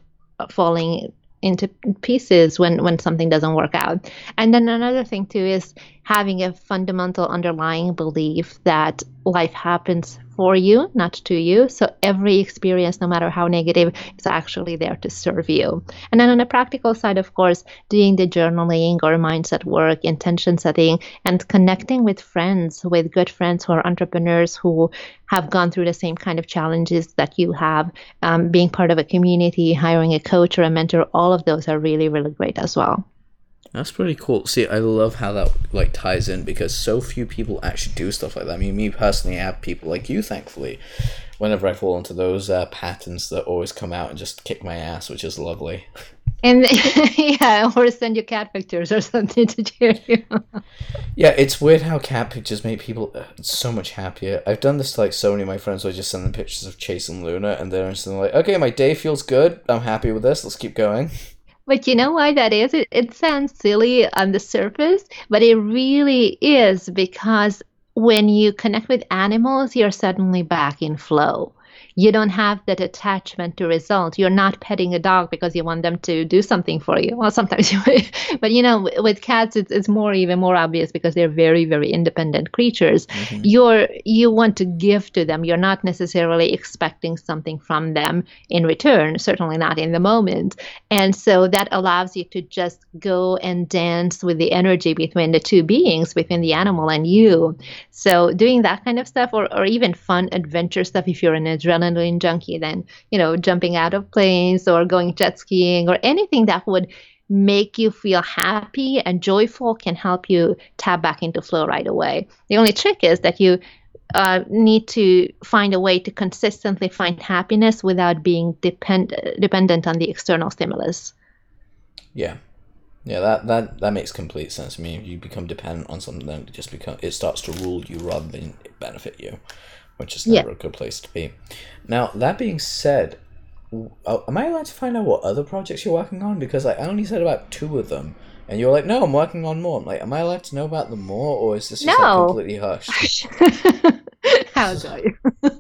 [0.51, 1.69] falling into
[2.01, 6.53] pieces when when something doesn't work out and then another thing too is having a
[6.53, 11.69] fundamental underlying belief that life happens for you, not to you.
[11.69, 15.85] So every experience, no matter how negative, is actually there to serve you.
[16.11, 20.59] And then on the practical side, of course, doing the journaling or mindset work, intention
[20.59, 24.91] setting, and connecting with friends, with good friends who are entrepreneurs who
[25.27, 27.91] have gone through the same kind of challenges that you have,
[28.23, 31.69] um, being part of a community, hiring a coach or a mentor, all of those
[31.69, 33.05] are really, really great as well.
[33.73, 34.47] That's pretty cool.
[34.47, 38.37] See, I love how that like ties in because so few people actually do stuff
[38.37, 38.55] like that.
[38.55, 40.79] I mean, me personally, I have people like you, thankfully.
[41.39, 44.77] Whenever I fall into those uh, patterns that always come out and just kick my
[44.77, 45.87] ass, which is lovely.
[46.45, 46.67] And
[47.17, 50.25] yeah, or send you cat pictures or something to cheer you.
[51.17, 54.43] yeah, it's weird how cat pictures make people uh, so much happier.
[54.47, 56.33] I've done this to like so many of my friends where I just send them
[56.33, 59.61] pictures of Chase and Luna, and they're instantly like, "Okay, my day feels good.
[59.69, 60.45] I'm happy with this.
[60.45, 61.11] Let's keep going."
[61.67, 62.75] But you know why that is?
[62.75, 67.63] It, it sounds silly on the surface, but it really is because
[67.95, 71.53] when you connect with animals, you're suddenly back in flow
[71.95, 74.19] you don't have that attachment to result.
[74.19, 77.17] You're not petting a dog because you want them to do something for you.
[77.17, 77.81] Well, sometimes you,
[78.41, 81.91] but you know, with cats, it's, it's more even more obvious because they're very, very
[81.91, 83.07] independent creatures.
[83.07, 83.41] Mm-hmm.
[83.45, 85.45] You're you want to give to them.
[85.45, 89.19] You're not necessarily expecting something from them in return.
[89.19, 90.57] Certainly not in the moment.
[90.91, 95.41] And so that allows you to just go and dance with the energy between the
[95.41, 97.57] two beings, between the animal and you.
[97.91, 101.45] So doing that kind of stuff, or or even fun adventure stuff, if you're an
[101.45, 105.99] adrenaline adrenaline junkie than you know jumping out of planes or going jet skiing or
[106.03, 106.89] anything that would
[107.29, 112.29] make you feel happy and joyful can help you tap back into flow right away.
[112.49, 113.59] The only trick is that you
[114.15, 119.95] uh, need to find a way to consistently find happiness without being depend- dependent on
[119.95, 121.15] the external stimulus.
[122.13, 122.37] Yeah.
[123.05, 124.97] Yeah, that, that, that makes complete sense to me.
[124.97, 127.99] If you become dependent on something, then it just become it starts to rule you
[127.99, 129.39] rather than benefit you
[130.03, 130.55] which is never yeah.
[130.55, 131.33] a good place to be.
[131.87, 133.19] Now, that being said,
[134.05, 136.39] uh, am I allowed to find out what other projects you're working on?
[136.39, 138.15] Because like, I only said about two of them,
[138.49, 139.79] and you're like, no, I'm working on more.
[139.79, 142.05] I'm like, am I allowed to know about them more, or is this just no.
[142.05, 143.27] like, completely hushed?
[144.55, 145.17] How dare you?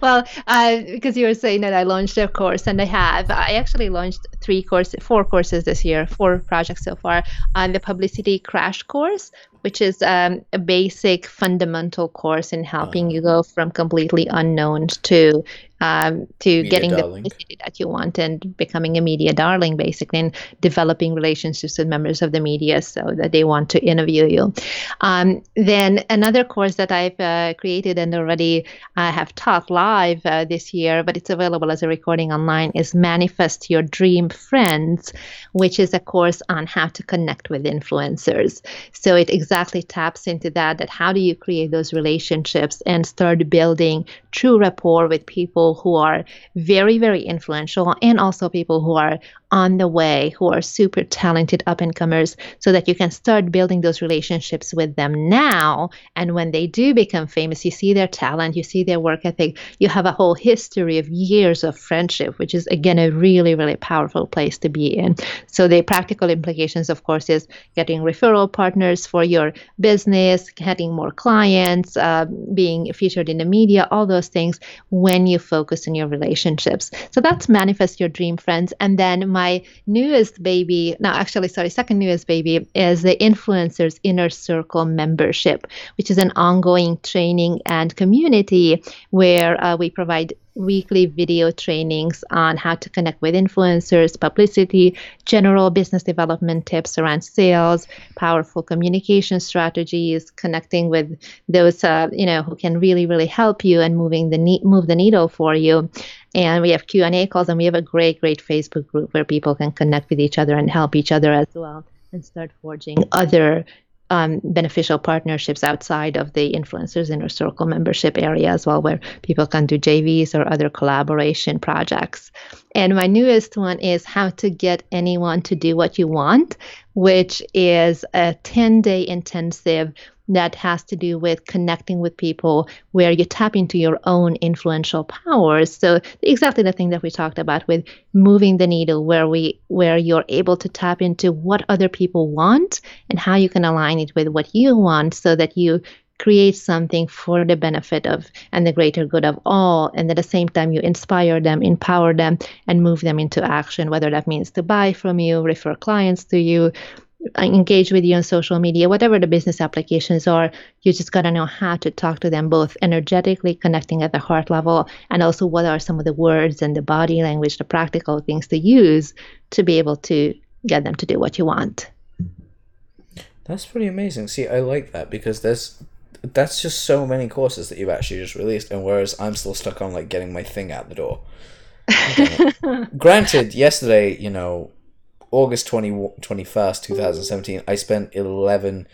[0.00, 3.30] well, uh, because you were saying that I launched a course, and I have.
[3.30, 7.22] I actually launched three courses, four courses this year, four projects so far.
[7.54, 9.30] On the publicity crash course,
[9.62, 15.42] which is um, a basic fundamental course in helping you go from completely unknown to
[15.82, 17.24] um, to Media getting darling.
[17.24, 21.88] the publicity that you want and becoming a media darling, basically, and developing relationships with
[21.88, 24.54] members of the media so that they want to interview you.
[25.00, 28.64] Um, then another course that I've uh, created and already
[28.96, 32.94] I have taught live uh, this year, but it's available as a recording online, is
[32.94, 35.12] Manifest Your Dream Friends,
[35.52, 38.62] which is a course on how to connect with influencers.
[38.92, 43.50] So it exactly taps into that, that how do you create those relationships and start
[43.50, 49.18] building true rapport with people who are very, very influential and also people who are
[49.52, 53.52] on the way who are super talented up and comers so that you can start
[53.52, 55.90] building those relationships with them now.
[56.16, 59.58] And when they do become famous you see their talent you see their work ethic
[59.78, 63.76] you have a whole history of years of friendship which is again a really really
[63.76, 65.14] powerful place to be in.
[65.46, 71.10] So the practical implications of course is getting referral partners for your business getting more
[71.10, 76.08] clients uh, being featured in the media all those things when you focus on your
[76.08, 76.90] relationships.
[77.10, 78.72] So that's manifest your dream friends.
[78.80, 83.98] And then my my newest baby, no, actually, sorry, second newest baby is the Influencers
[84.02, 91.06] Inner Circle membership, which is an ongoing training and community where uh, we provide weekly
[91.06, 97.86] video trainings on how to connect with influencers, publicity, general business development tips around sales,
[98.16, 103.80] powerful communication strategies, connecting with those uh, you know who can really really help you
[103.80, 105.88] and moving the ne- move the needle for you.
[106.34, 109.12] And we have Q and A calls, and we have a great great Facebook group
[109.12, 112.50] where people can connect with each other and help each other as well, and start
[112.62, 113.64] forging other
[114.12, 119.46] um, beneficial partnerships outside of the influencers inner circle membership area as well, where people
[119.46, 122.30] can do JVs or other collaboration projects.
[122.74, 126.58] And my newest one is how to get anyone to do what you want,
[126.92, 129.94] which is a 10 day intensive
[130.28, 135.04] that has to do with connecting with people where you tap into your own influential
[135.04, 135.76] powers.
[135.76, 139.96] So exactly the thing that we talked about with moving the needle where we where
[139.96, 142.80] you're able to tap into what other people want
[143.10, 145.80] and how you can align it with what you want so that you
[146.18, 149.90] create something for the benefit of and the greater good of all.
[149.92, 153.90] And at the same time you inspire them empower them and move them into action
[153.90, 156.70] whether that means to buy from you refer clients to you
[157.36, 160.50] Uh, engage with you on social media, whatever the business applications are,
[160.82, 164.18] you just got to know how to talk to them both energetically, connecting at the
[164.18, 167.64] heart level, and also what are some of the words and the body language, the
[167.64, 169.14] practical things to use
[169.50, 170.34] to be able to
[170.66, 171.90] get them to do what you want.
[173.44, 174.28] That's pretty amazing.
[174.28, 175.82] See, I like that because there's
[176.22, 179.80] that's just so many courses that you've actually just released, and whereas I'm still stuck
[179.80, 181.20] on like getting my thing out the door.
[182.96, 184.70] Granted, yesterday, you know,
[185.32, 185.90] August 20,
[186.20, 188.86] 21st, 2017, I spent 11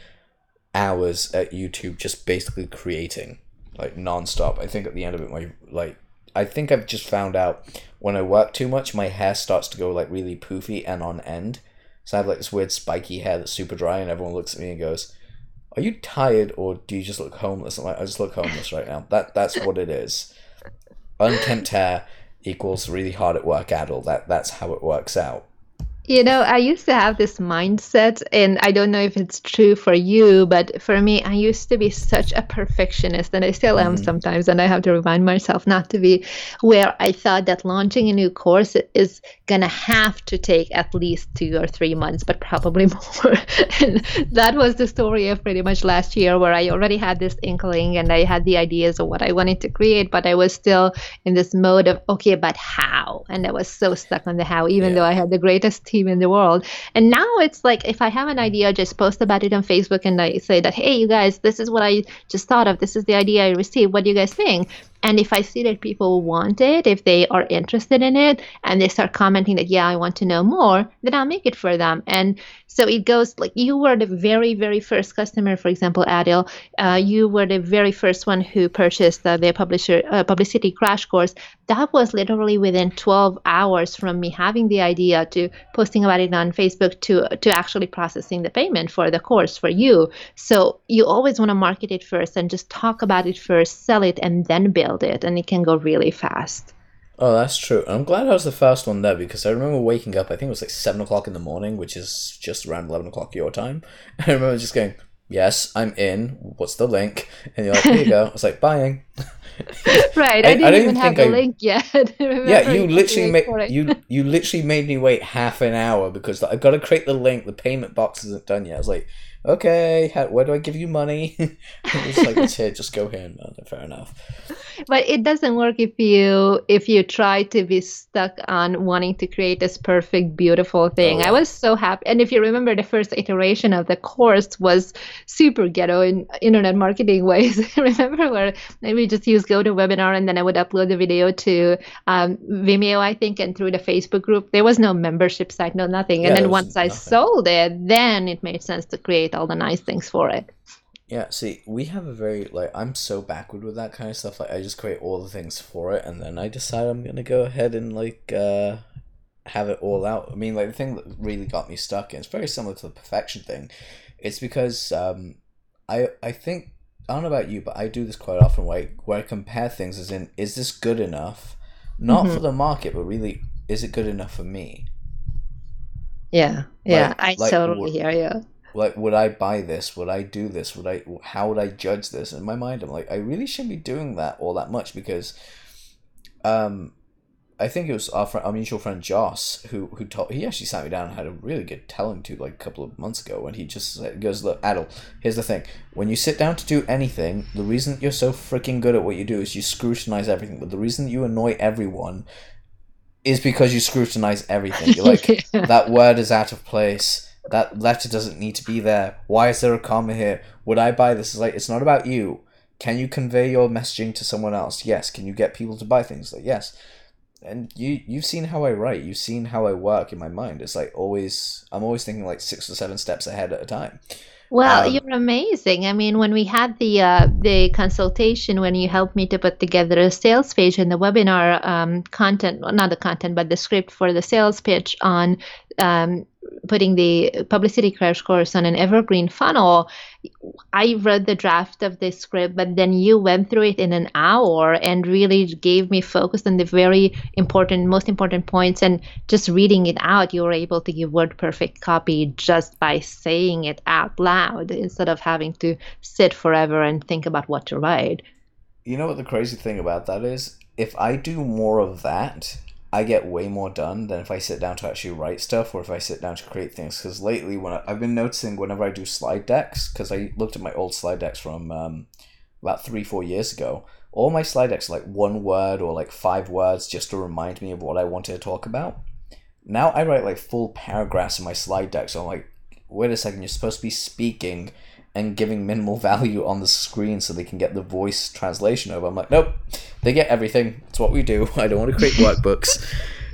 [0.75, 3.39] hours at YouTube just basically creating,
[3.77, 4.61] like, non-stop.
[4.61, 5.99] I think at the end of it, my, like,
[6.37, 9.79] I think I've just found out when I work too much, my hair starts to
[9.79, 11.59] go, like, really poofy and on end.
[12.05, 14.61] So I have, like, this weird spiky hair that's super dry, and everyone looks at
[14.61, 15.13] me and goes,
[15.77, 17.79] are you tired or do you just look homeless?
[17.79, 19.07] I'm like, I just look homeless right now.
[19.11, 20.33] That That's what it is.
[21.19, 22.07] Unkempt hair
[22.43, 24.05] equals really hard at work adult.
[24.05, 25.48] That, that's how it works out.
[26.09, 29.77] You know, I used to have this mindset, and I don't know if it's true
[29.77, 33.79] for you, but for me, I used to be such a perfectionist, and I still
[33.79, 34.03] am mm.
[34.03, 34.49] sometimes.
[34.49, 36.25] And I have to remind myself not to be,
[36.63, 40.95] where I thought that launching a new course is going to have to take at
[40.95, 42.87] least two or three months, but probably
[43.23, 43.35] more.
[43.83, 47.37] and that was the story of pretty much last year, where I already had this
[47.43, 50.55] inkling and I had the ideas of what I wanted to create, but I was
[50.55, 50.95] still
[51.27, 53.25] in this mode of, okay, but how?
[53.29, 54.95] And I was so stuck on the how, even yeah.
[54.95, 56.65] though I had the greatest team team in the world.
[56.95, 59.63] And now it's like if I have an idea, I just post about it on
[59.63, 62.79] Facebook and I say that, hey, you guys, this is what I just thought of.
[62.79, 63.93] This is the idea I received.
[63.93, 64.69] What do you guys think?
[65.03, 68.81] And if I see that people want it, if they are interested in it, and
[68.81, 71.77] they start commenting that, yeah, I want to know more, then I'll make it for
[71.77, 72.03] them.
[72.07, 76.49] And so it goes like you were the very, very first customer, for example, Adil.
[76.79, 81.07] Uh, you were the very first one who purchased uh, the publisher uh, publicity crash
[81.07, 81.35] course.
[81.69, 86.35] That was literally within 12 hours from me having the idea to posting about it
[86.35, 90.11] on Facebook to to actually processing the payment for the course for you.
[90.35, 94.03] So you always want to market it first and just talk about it first, sell
[94.03, 96.75] it, and then build nailed it, and it can go really fast.
[97.19, 97.85] Oh, that's true.
[97.89, 100.27] I'm glad I was the first one there because I remember waking up.
[100.27, 103.09] I think it was like seven o'clock in the morning, which is just around eleven
[103.09, 103.83] o'clock your time.
[104.21, 104.95] I remember just going,
[105.29, 106.39] "Yes, I'm in.
[106.59, 109.03] What's the link?" And you're like, "Here you go." I was like, "Buying."
[110.15, 110.47] right.
[110.47, 112.15] I, I didn't I even have the I, link yet.
[112.21, 116.61] yeah, you literally made you you literally made me wait half an hour because I've
[116.61, 117.47] got to create the link.
[117.47, 118.77] The payment box isn't done yet.
[118.77, 119.09] I was like,
[119.49, 121.37] okay, how, where do I give you money?
[121.85, 123.33] it's like, it's here, just go here.
[123.37, 124.15] No, fair enough.
[124.87, 129.27] but it doesn't work if you if you try to be stuck on wanting to
[129.27, 131.29] create this perfect beautiful thing Oh, yeah.
[131.29, 134.93] i was so happy and if you remember the first iteration of the course was
[135.27, 140.43] super ghetto in internet marketing ways remember where we just use GoToWebinar and then i
[140.43, 144.63] would upload the video to um, vimeo i think and through the facebook group there
[144.63, 148.43] was no membership site no nothing Yeah, and then once i sold it then it
[148.45, 150.51] made sense to create all the nice things for it
[151.09, 154.41] Yeah, see, we have a very like I'm so backward with that kind of stuff.
[154.41, 157.23] Like I just create all the things for it, and then I decide I'm gonna
[157.23, 158.77] go ahead and like uh,
[159.47, 160.29] have it all out.
[160.31, 162.89] I mean, like the thing that really got me stuck, and it's very similar to
[162.89, 163.71] the perfection thing.
[164.19, 165.37] It's because um,
[165.89, 166.73] I I think
[167.09, 169.23] I don't know about you, but I do this quite often, where I, where I
[169.23, 171.57] compare things as in, is this good enough?
[171.99, 174.85] Not for the market, but really, is it good enough for me?
[176.31, 178.45] yeah yeah Like- i like totally hear you
[178.79, 179.97] like would i buy this?
[179.97, 180.75] Would i do this?
[180.77, 182.33] Would i how would i judge this?
[182.33, 185.35] In my mind i'm like i really shouldn't be doing that all that much because
[186.45, 186.93] um
[187.61, 190.67] i think it was our, friend, our mutual friend joss who who told he actually
[190.67, 193.21] sat me down and had a really good telling to like a couple of months
[193.25, 194.87] ago and he just said, goes look adel
[195.21, 195.63] here's the thing.
[195.95, 199.17] When you sit down to do anything the reason you're so freaking good at what
[199.17, 202.25] you do is you scrutinize everything but the reason you annoy everyone
[203.25, 204.95] is because you scrutinize everything.
[204.95, 205.67] You're like Yeah.
[205.67, 207.28] that word is out of place.
[207.51, 209.19] That letter doesn't need to be there.
[209.27, 210.43] Why is there a comma here?
[210.65, 211.35] Would I buy this?
[211.35, 212.41] It's like it's not about you.
[212.79, 214.85] Can you convey your messaging to someone else?
[214.85, 215.11] Yes.
[215.11, 216.33] Can you get people to buy things?
[216.33, 216.77] Like yes.
[217.43, 219.03] And you you've seen how I write.
[219.03, 220.61] You've seen how I work in my mind.
[220.61, 224.01] It's like always I'm always thinking like six or seven steps ahead at a time.
[224.51, 225.87] Well, Um, you're amazing.
[225.87, 229.61] I mean, when we had the uh, the consultation, when you helped me to put
[229.61, 233.57] together a sales page and the webinar um, content, well, not the content, but the
[233.57, 235.39] script for the sales pitch on
[235.79, 236.27] um,
[236.67, 239.89] putting the publicity crash course on an evergreen funnel,
[240.73, 244.11] I wrote the draft of the script, but then you went through it in an
[244.15, 248.83] hour and really gave me focus on the very important, most important points.
[248.83, 253.01] And just reading it out, you were able to give word perfect copy just by
[253.01, 257.79] saying it out loud instead of having to sit forever and think about what to
[257.79, 258.23] write.
[258.85, 260.57] You know what the crazy thing about that is?
[260.77, 262.59] If I do more of that,
[262.93, 265.81] I get way more done than if I sit down to actually write stuff or
[265.81, 266.99] if I sit down to create things.
[266.99, 270.57] Because lately, when I, I've been noticing whenever I do slide decks, because I looked
[270.57, 272.07] at my old slide decks from um,
[272.63, 276.49] about three, four years ago, all my slide decks like one word or like five
[276.49, 279.01] words just to remind me of what I wanted to talk about.
[279.65, 282.51] Now I write like full paragraphs in my slide deck, so I'm like,
[282.89, 284.71] wait a second, you're supposed to be speaking
[285.19, 289.07] and giving minimal value on the screen so they can get the voice translation over.
[289.07, 289.49] I'm like, nope,
[290.03, 290.83] they get everything.
[290.89, 291.49] It's what we do.
[291.57, 292.85] I don't want to create workbooks.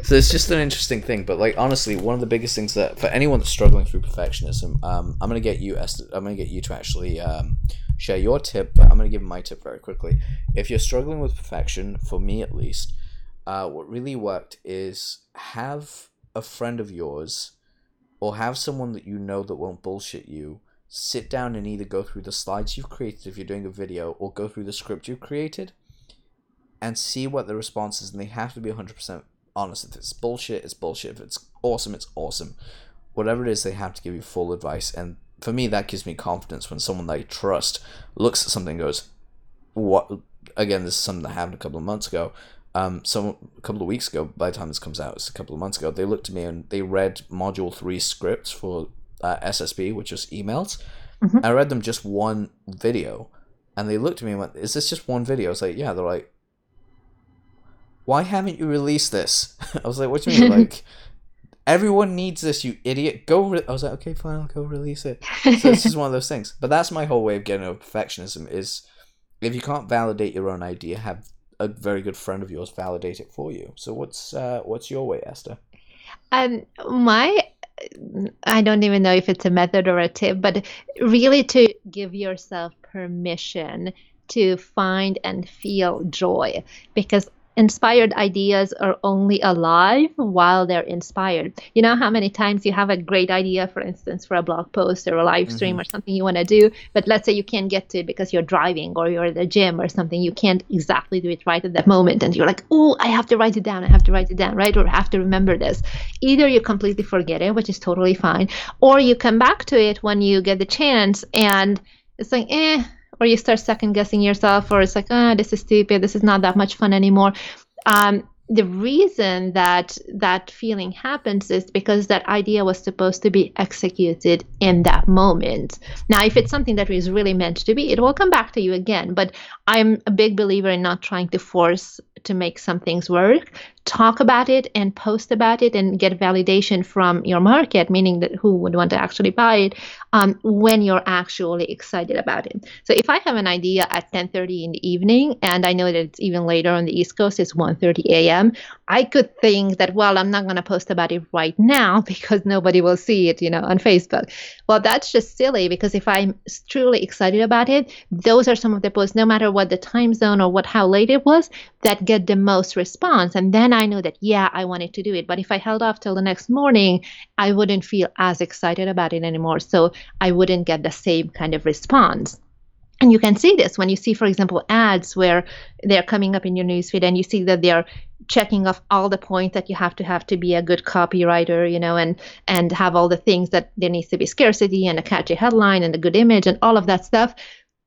[0.02, 1.24] So it's just an interesting thing.
[1.24, 4.82] But like honestly, one of the biggest things that for anyone that's struggling through perfectionism,
[4.82, 7.56] um, I'm gonna get you, Esther, I'm gonna get you to actually um,
[7.96, 8.72] share your tip.
[8.74, 10.20] But I'm gonna give my tip very quickly.
[10.54, 12.92] If you're struggling with perfection, for me at least,
[13.46, 17.52] uh, what really worked is have a friend of yours
[18.20, 20.60] or have someone that you know that won't bullshit you
[20.96, 24.12] sit down and either go through the slides you've created if you're doing a video
[24.20, 25.72] or go through the script you've created
[26.80, 28.12] and see what the response is.
[28.12, 29.24] And they have to be 100%
[29.56, 29.84] honest.
[29.84, 31.16] If it's bullshit it's bullshit.
[31.16, 32.54] If it's awesome it's awesome.
[33.14, 34.94] Whatever it is they have to give you full advice.
[34.94, 37.84] And for me that gives me confidence when someone that i trust
[38.14, 39.08] looks at something goes
[39.72, 40.08] what?
[40.56, 42.32] Again this is something that happened a couple of months ago.
[42.72, 45.32] Um, some a couple of weeks ago, by the time this comes out, it's a
[45.32, 45.90] couple of months ago.
[45.90, 48.88] They looked at me and they read Module Three scripts for
[49.24, 50.82] uh, SSB, which is emails.
[51.22, 51.40] Mhm.
[51.44, 53.28] I read them just one video,
[53.76, 55.76] and they looked at me and went, "Is this just one video?" I was like,
[55.76, 56.32] "Yeah." They're like,
[58.04, 60.84] "Why haven't you released this?" I was like, "What do you mean?" Like,
[61.66, 63.26] everyone needs this, you idiot.
[63.26, 63.48] Go.
[63.48, 63.62] Re-.
[63.66, 66.28] I was like, "Okay, fine, I'll go release it." so it's just one of those
[66.28, 66.54] things.
[66.60, 68.82] But that's my whole way of getting over perfectionism is
[69.40, 71.28] if you can't validate your own idea, have
[71.60, 73.72] a very good friend of yours validate it for you.
[73.76, 75.56] So what's uh, what's your way, Esther?
[76.32, 77.38] Um, my,
[78.44, 80.64] I don't even know if it's a method or a tip, but
[81.00, 83.92] really to give yourself permission
[84.28, 86.62] to find and feel joy.
[86.94, 91.52] Because inspired ideas are only alive while they're inspired.
[91.74, 94.72] You know how many times you have a great idea, for instance, for a blog
[94.72, 95.80] post or a live stream Mhm.
[95.80, 98.32] or something you want to do, but let's say you can't get to it because
[98.32, 100.20] you're driving or you're at the gym or something.
[100.20, 102.22] You can't exactly do it right at that moment.
[102.22, 103.84] And you're like, oh, I have to write it down.
[103.84, 104.76] I have to write it down, right?
[104.76, 105.82] Or I have to remember this.
[106.20, 108.48] Either you completely forget it, which is totally fine,
[108.80, 111.80] or you come back to it when you get the chance and
[112.18, 112.82] it's like, eh,
[113.20, 116.02] or you start second guessing yourself, or it's like, ah, this is stupid.
[116.02, 117.32] This is not that much fun anymore.
[117.86, 123.52] Um, the reason that that feeling happens is because that idea was supposed to be
[123.56, 125.78] executed in that moment.
[126.10, 128.60] Now, if it's something that is really meant to be, it will come back to
[128.60, 129.14] you again.
[129.14, 129.34] But
[129.66, 133.50] I'm a big believer in not trying to force to make some things work
[133.84, 138.34] talk about it and post about it and get validation from your market, meaning that
[138.34, 139.74] who would want to actually buy it
[140.14, 142.64] um, when you're actually excited about it.
[142.84, 145.94] So if I have an idea at 10:30 in the evening and I know that
[145.94, 148.52] it's even later on the East Coast, it's 1:30 a.m.
[148.88, 152.46] I could think that well, I'm not going to post about it right now because
[152.46, 154.30] nobody will see it, you know, on Facebook.
[154.66, 158.80] Well, that's just silly because if I'm truly excited about it, those are some of
[158.80, 161.50] the posts, no matter what the time zone or what how late it was,
[161.82, 165.14] that get the most response, and then I know that, yeah, I wanted to do
[165.14, 165.26] it.
[165.26, 167.04] But if I held off till the next morning,
[167.36, 169.60] I wouldn't feel as excited about it anymore.
[169.60, 172.40] So I wouldn't get the same kind of response.
[173.00, 175.44] And you can see this when you see, for example, ads where
[175.82, 177.84] they're coming up in your newsfeed and you see that they're
[178.28, 181.70] checking off all the points that you have to have to be a good copywriter,
[181.70, 182.18] you know, and
[182.48, 185.82] and have all the things that there needs to be scarcity and a catchy headline
[185.82, 187.34] and a good image and all of that stuff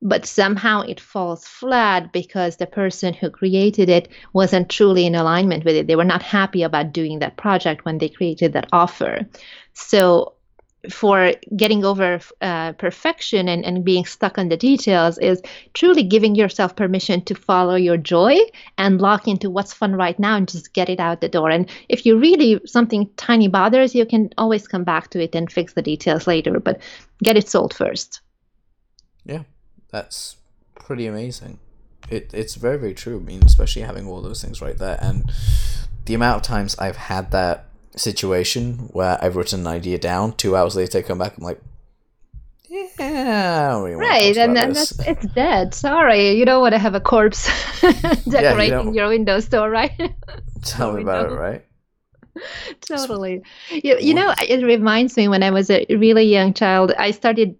[0.00, 5.64] but somehow it falls flat because the person who created it wasn't truly in alignment
[5.64, 5.86] with it.
[5.86, 9.26] They were not happy about doing that project when they created that offer.
[9.72, 10.34] So,
[10.90, 15.42] for getting over uh, perfection and, and being stuck on the details is
[15.74, 18.36] truly giving yourself permission to follow your joy
[18.78, 21.50] and lock into what's fun right now and just get it out the door.
[21.50, 25.50] And if you really something tiny bothers, you can always come back to it and
[25.50, 26.80] fix the details later, but
[27.24, 28.20] get it sold first.
[29.24, 29.42] Yeah,
[29.90, 30.36] that's
[30.74, 31.58] pretty amazing.
[32.10, 33.18] It it's very very true.
[33.18, 35.30] I mean, especially having all those things right there, and
[36.06, 37.66] the amount of times I've had that
[37.96, 41.60] situation where I've written an idea down, two hours later I come back, I'm like,
[42.68, 45.74] yeah, really right, and then that's, it's dead.
[45.74, 47.46] Sorry, you don't want to have a corpse
[47.80, 50.14] decorating yeah, you your window store, right?
[50.62, 51.64] Tell me about it, right?
[52.80, 53.42] totally.
[53.70, 57.56] You, you know, it reminds me when I was a really young child, I started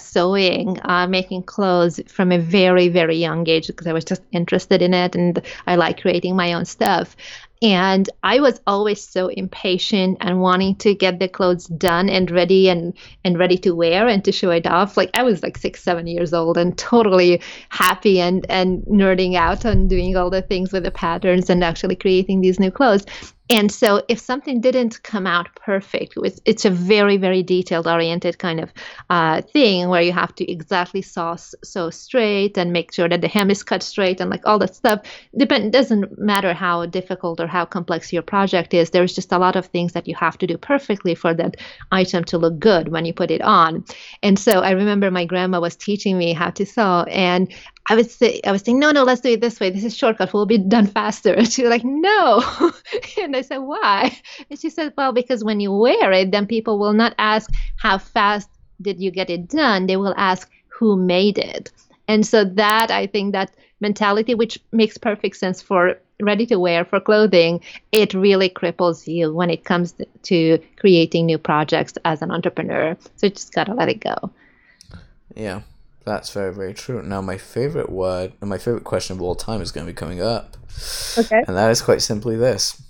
[0.00, 4.82] sewing, uh, making clothes from a very, very young age because I was just interested
[4.82, 7.16] in it and I like creating my own stuff.
[7.60, 12.68] And I was always so impatient and wanting to get the clothes done and ready
[12.68, 12.94] and,
[13.24, 14.96] and ready to wear and to show it off.
[14.96, 19.66] Like I was like six, seven years old and totally happy and, and nerding out
[19.66, 23.04] on doing all the things with the patterns and actually creating these new clothes.
[23.50, 28.60] And so if something didn't come out perfect, it's, a very, very detailed oriented kind
[28.60, 28.72] of
[29.08, 33.28] uh, thing where you have to exactly saw so straight and make sure that the
[33.28, 35.00] hem is cut straight and like all that stuff.
[35.36, 38.90] Depend doesn't matter how difficult or how complex your project is.
[38.90, 41.56] There's just a lot of things that you have to do perfectly for that
[41.90, 43.84] item to look good when you put it on.
[44.22, 47.52] And so I remember my grandma was teaching me how to sew, and
[47.88, 49.70] I was say, I was saying, no, no, let's do it this way.
[49.70, 50.32] This is shortcut.
[50.32, 51.32] We'll be done faster.
[51.34, 52.42] And like, no.
[53.22, 54.16] and I said, why?
[54.50, 57.98] And she said, well, because when you wear it, then people will not ask how
[57.98, 58.50] fast
[58.82, 59.86] did you get it done.
[59.86, 61.70] They will ask who made it.
[62.06, 66.84] And so that I think that mentality, which makes perfect sense for ready to wear
[66.84, 67.60] for clothing,
[67.92, 72.96] it really cripples you when it comes to creating new projects as an entrepreneur.
[73.16, 74.30] So you just gotta let it go.
[75.34, 75.62] Yeah.
[76.08, 77.02] That's very, very true.
[77.02, 79.94] Now, my favorite word, and my favorite question of all time is going to be
[79.94, 80.56] coming up.
[81.18, 81.44] Okay.
[81.46, 82.82] And that is quite simply this.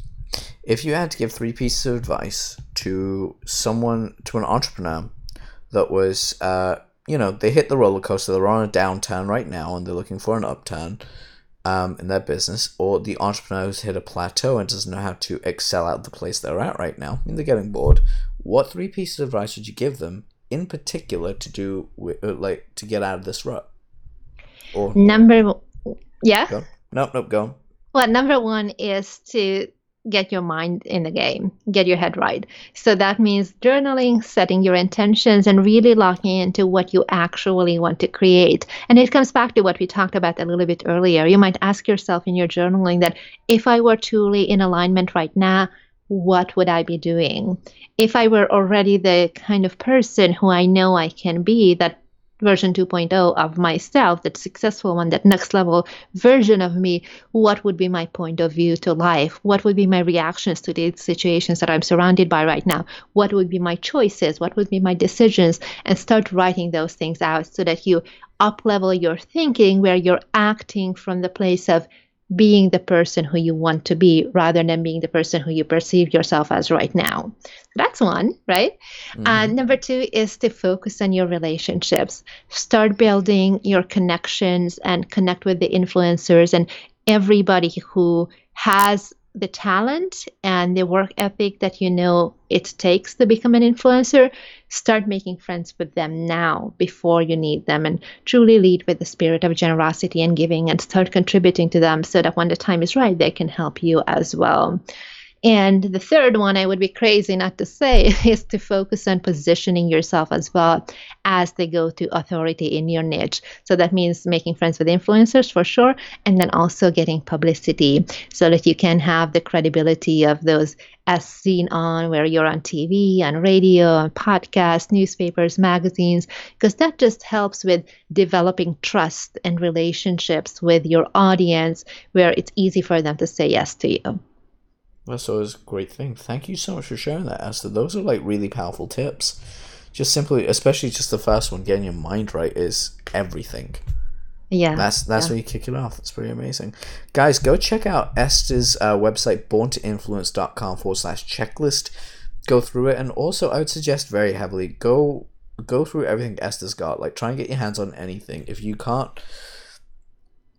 [0.62, 5.10] If you had to give three pieces of advice to someone, to an entrepreneur
[5.72, 6.76] that was, uh,
[7.08, 9.94] you know, they hit the roller coaster, they're on a downturn right now and they're
[9.96, 11.00] looking for an upturn
[11.64, 15.14] um, in their business, or the entrepreneur who's hit a plateau and doesn't know how
[15.14, 17.98] to excel out the place they're at right now, I mean, they're getting bored,
[18.36, 22.34] what three pieces of advice would you give them in particular to do with, uh,
[22.34, 23.70] like to get out of this rut?
[24.74, 25.54] Or number,
[26.22, 26.46] yeah.
[26.48, 26.64] Go.
[26.92, 27.54] Nope, nope, go.
[27.94, 29.68] Well, number one is to
[30.08, 32.46] get your mind in the game, get your head right.
[32.72, 37.98] So that means journaling, setting your intentions, and really locking into what you actually want
[38.00, 38.66] to create.
[38.88, 41.26] And it comes back to what we talked about a little bit earlier.
[41.26, 43.16] You might ask yourself in your journaling that
[43.48, 45.68] if I were truly in alignment right now,
[46.08, 47.58] what would I be doing?
[47.96, 52.02] If I were already the kind of person who I know I can be, that
[52.40, 57.02] version 2.0 of myself, that successful one, that next level version of me,
[57.32, 59.40] what would be my point of view to life?
[59.42, 62.86] What would be my reactions to the situations that I'm surrounded by right now?
[63.12, 64.40] What would be my choices?
[64.40, 65.60] What would be my decisions?
[65.84, 68.02] And start writing those things out so that you
[68.40, 71.88] up level your thinking where you're acting from the place of
[72.34, 75.64] being the person who you want to be rather than being the person who you
[75.64, 77.32] perceive yourself as right now.
[77.74, 78.72] That's one, right?
[79.12, 79.26] Mm-hmm.
[79.26, 82.24] Uh, number two is to focus on your relationships.
[82.48, 86.68] Start building your connections and connect with the influencers and
[87.06, 93.26] everybody who has the talent and the work ethic that you know it takes to
[93.26, 94.30] become an influencer,
[94.68, 99.04] start making friends with them now before you need them and truly lead with the
[99.04, 102.82] spirit of generosity and giving and start contributing to them so that when the time
[102.82, 104.80] is right, they can help you as well.
[105.44, 109.20] And the third one, I would be crazy not to say, is to focus on
[109.20, 110.84] positioning yourself as well
[111.24, 113.40] as the go to authority in your niche.
[113.62, 115.94] So that means making friends with influencers for sure,
[116.26, 120.74] and then also getting publicity so that you can have the credibility of those
[121.06, 126.98] as seen on where you're on TV, on radio, on podcasts, newspapers, magazines, because that
[126.98, 133.16] just helps with developing trust and relationships with your audience where it's easy for them
[133.16, 134.20] to say yes to you.
[135.08, 136.14] That's always a great thing.
[136.14, 137.68] Thank you so much for sharing that, Esther.
[137.68, 139.40] Those are like really powerful tips.
[139.92, 143.76] Just simply, especially just the first one, getting your mind right is everything.
[144.50, 144.74] Yeah.
[144.74, 145.30] That's that's yeah.
[145.30, 145.96] where you kick it off.
[145.96, 146.74] That's pretty amazing.
[147.12, 151.90] Guys, go check out Esther's uh, website, borntoinfluence.com forward slash checklist.
[152.46, 152.98] Go through it.
[152.98, 155.26] And also, I would suggest very heavily go
[155.66, 157.00] go through everything Esther's got.
[157.00, 158.44] Like, try and get your hands on anything.
[158.46, 159.10] If you can't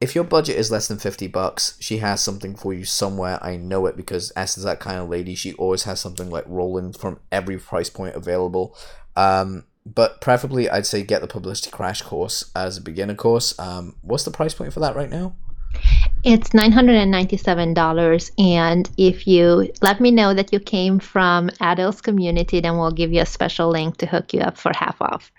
[0.01, 3.37] if your budget is less than 50 bucks, she has something for you somewhere.
[3.41, 5.35] I know it because Esther's that kind of lady.
[5.35, 8.75] She always has something like rolling from every price point available.
[9.17, 13.57] Um, but preferably, I'd say get the Publicity Crash course as a beginner course.
[13.59, 15.35] Um, what's the price point for that right now?
[16.23, 18.31] It's $997.
[18.37, 23.11] And if you let me know that you came from Adele's community, then we'll give
[23.11, 25.31] you a special link to hook you up for half off.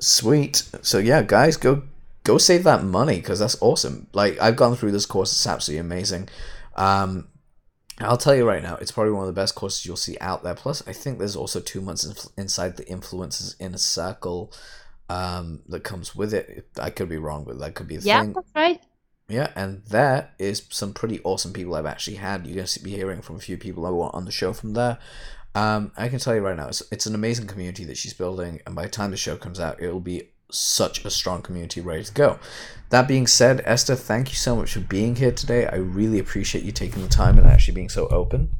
[0.00, 0.56] Sweet.
[0.82, 1.82] So, yeah, guys, go
[2.26, 4.08] go save that money because that's awesome.
[4.12, 6.28] Like I've gone through this course; it's absolutely amazing.
[6.74, 7.28] Um,
[8.00, 10.42] I'll tell you right now, it's probably one of the best courses you'll see out
[10.42, 10.54] there.
[10.54, 14.52] Plus, I think there's also two months inside the influencers inner circle
[15.08, 16.68] um, that comes with it.
[16.78, 18.32] I could be wrong, but that could be the yeah, thing.
[18.34, 18.80] that's right.
[19.28, 22.46] Yeah, and there is some pretty awesome people I've actually had.
[22.46, 24.74] You're going to be hearing from a few people I want on the show from
[24.74, 24.98] there.
[25.54, 28.60] Um, I can tell you right now, it's, it's an amazing community that she's building,
[28.66, 32.04] and by the time the show comes out, it'll be such a strong community ready
[32.04, 32.38] to go.
[32.90, 35.66] That being said, Esther, thank you so much for being here today.
[35.66, 38.50] I really appreciate you taking the time and actually being so open.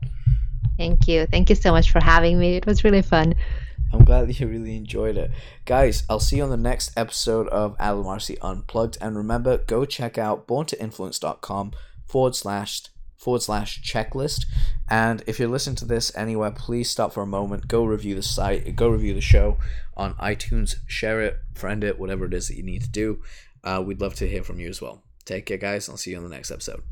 [0.76, 1.26] Thank you.
[1.26, 2.57] Thank you so much for having me.
[2.57, 3.34] It was really fun.
[3.93, 5.30] I'm glad that you really enjoyed it.
[5.64, 8.99] Guys, I'll see you on the next episode of Adela Marcy Unplugged.
[9.01, 11.72] And remember, go check out borntoinfluence.com
[12.05, 12.82] forward slash
[13.16, 14.44] forward slash checklist.
[14.88, 18.22] And if you're listening to this anywhere, please stop for a moment, go review the
[18.22, 19.58] site, go review the show
[19.96, 23.22] on iTunes, share it, friend it, whatever it is that you need to do.
[23.64, 25.02] Uh, we'd love to hear from you as well.
[25.24, 25.88] Take care, guys.
[25.88, 26.82] I'll see you on the next episode.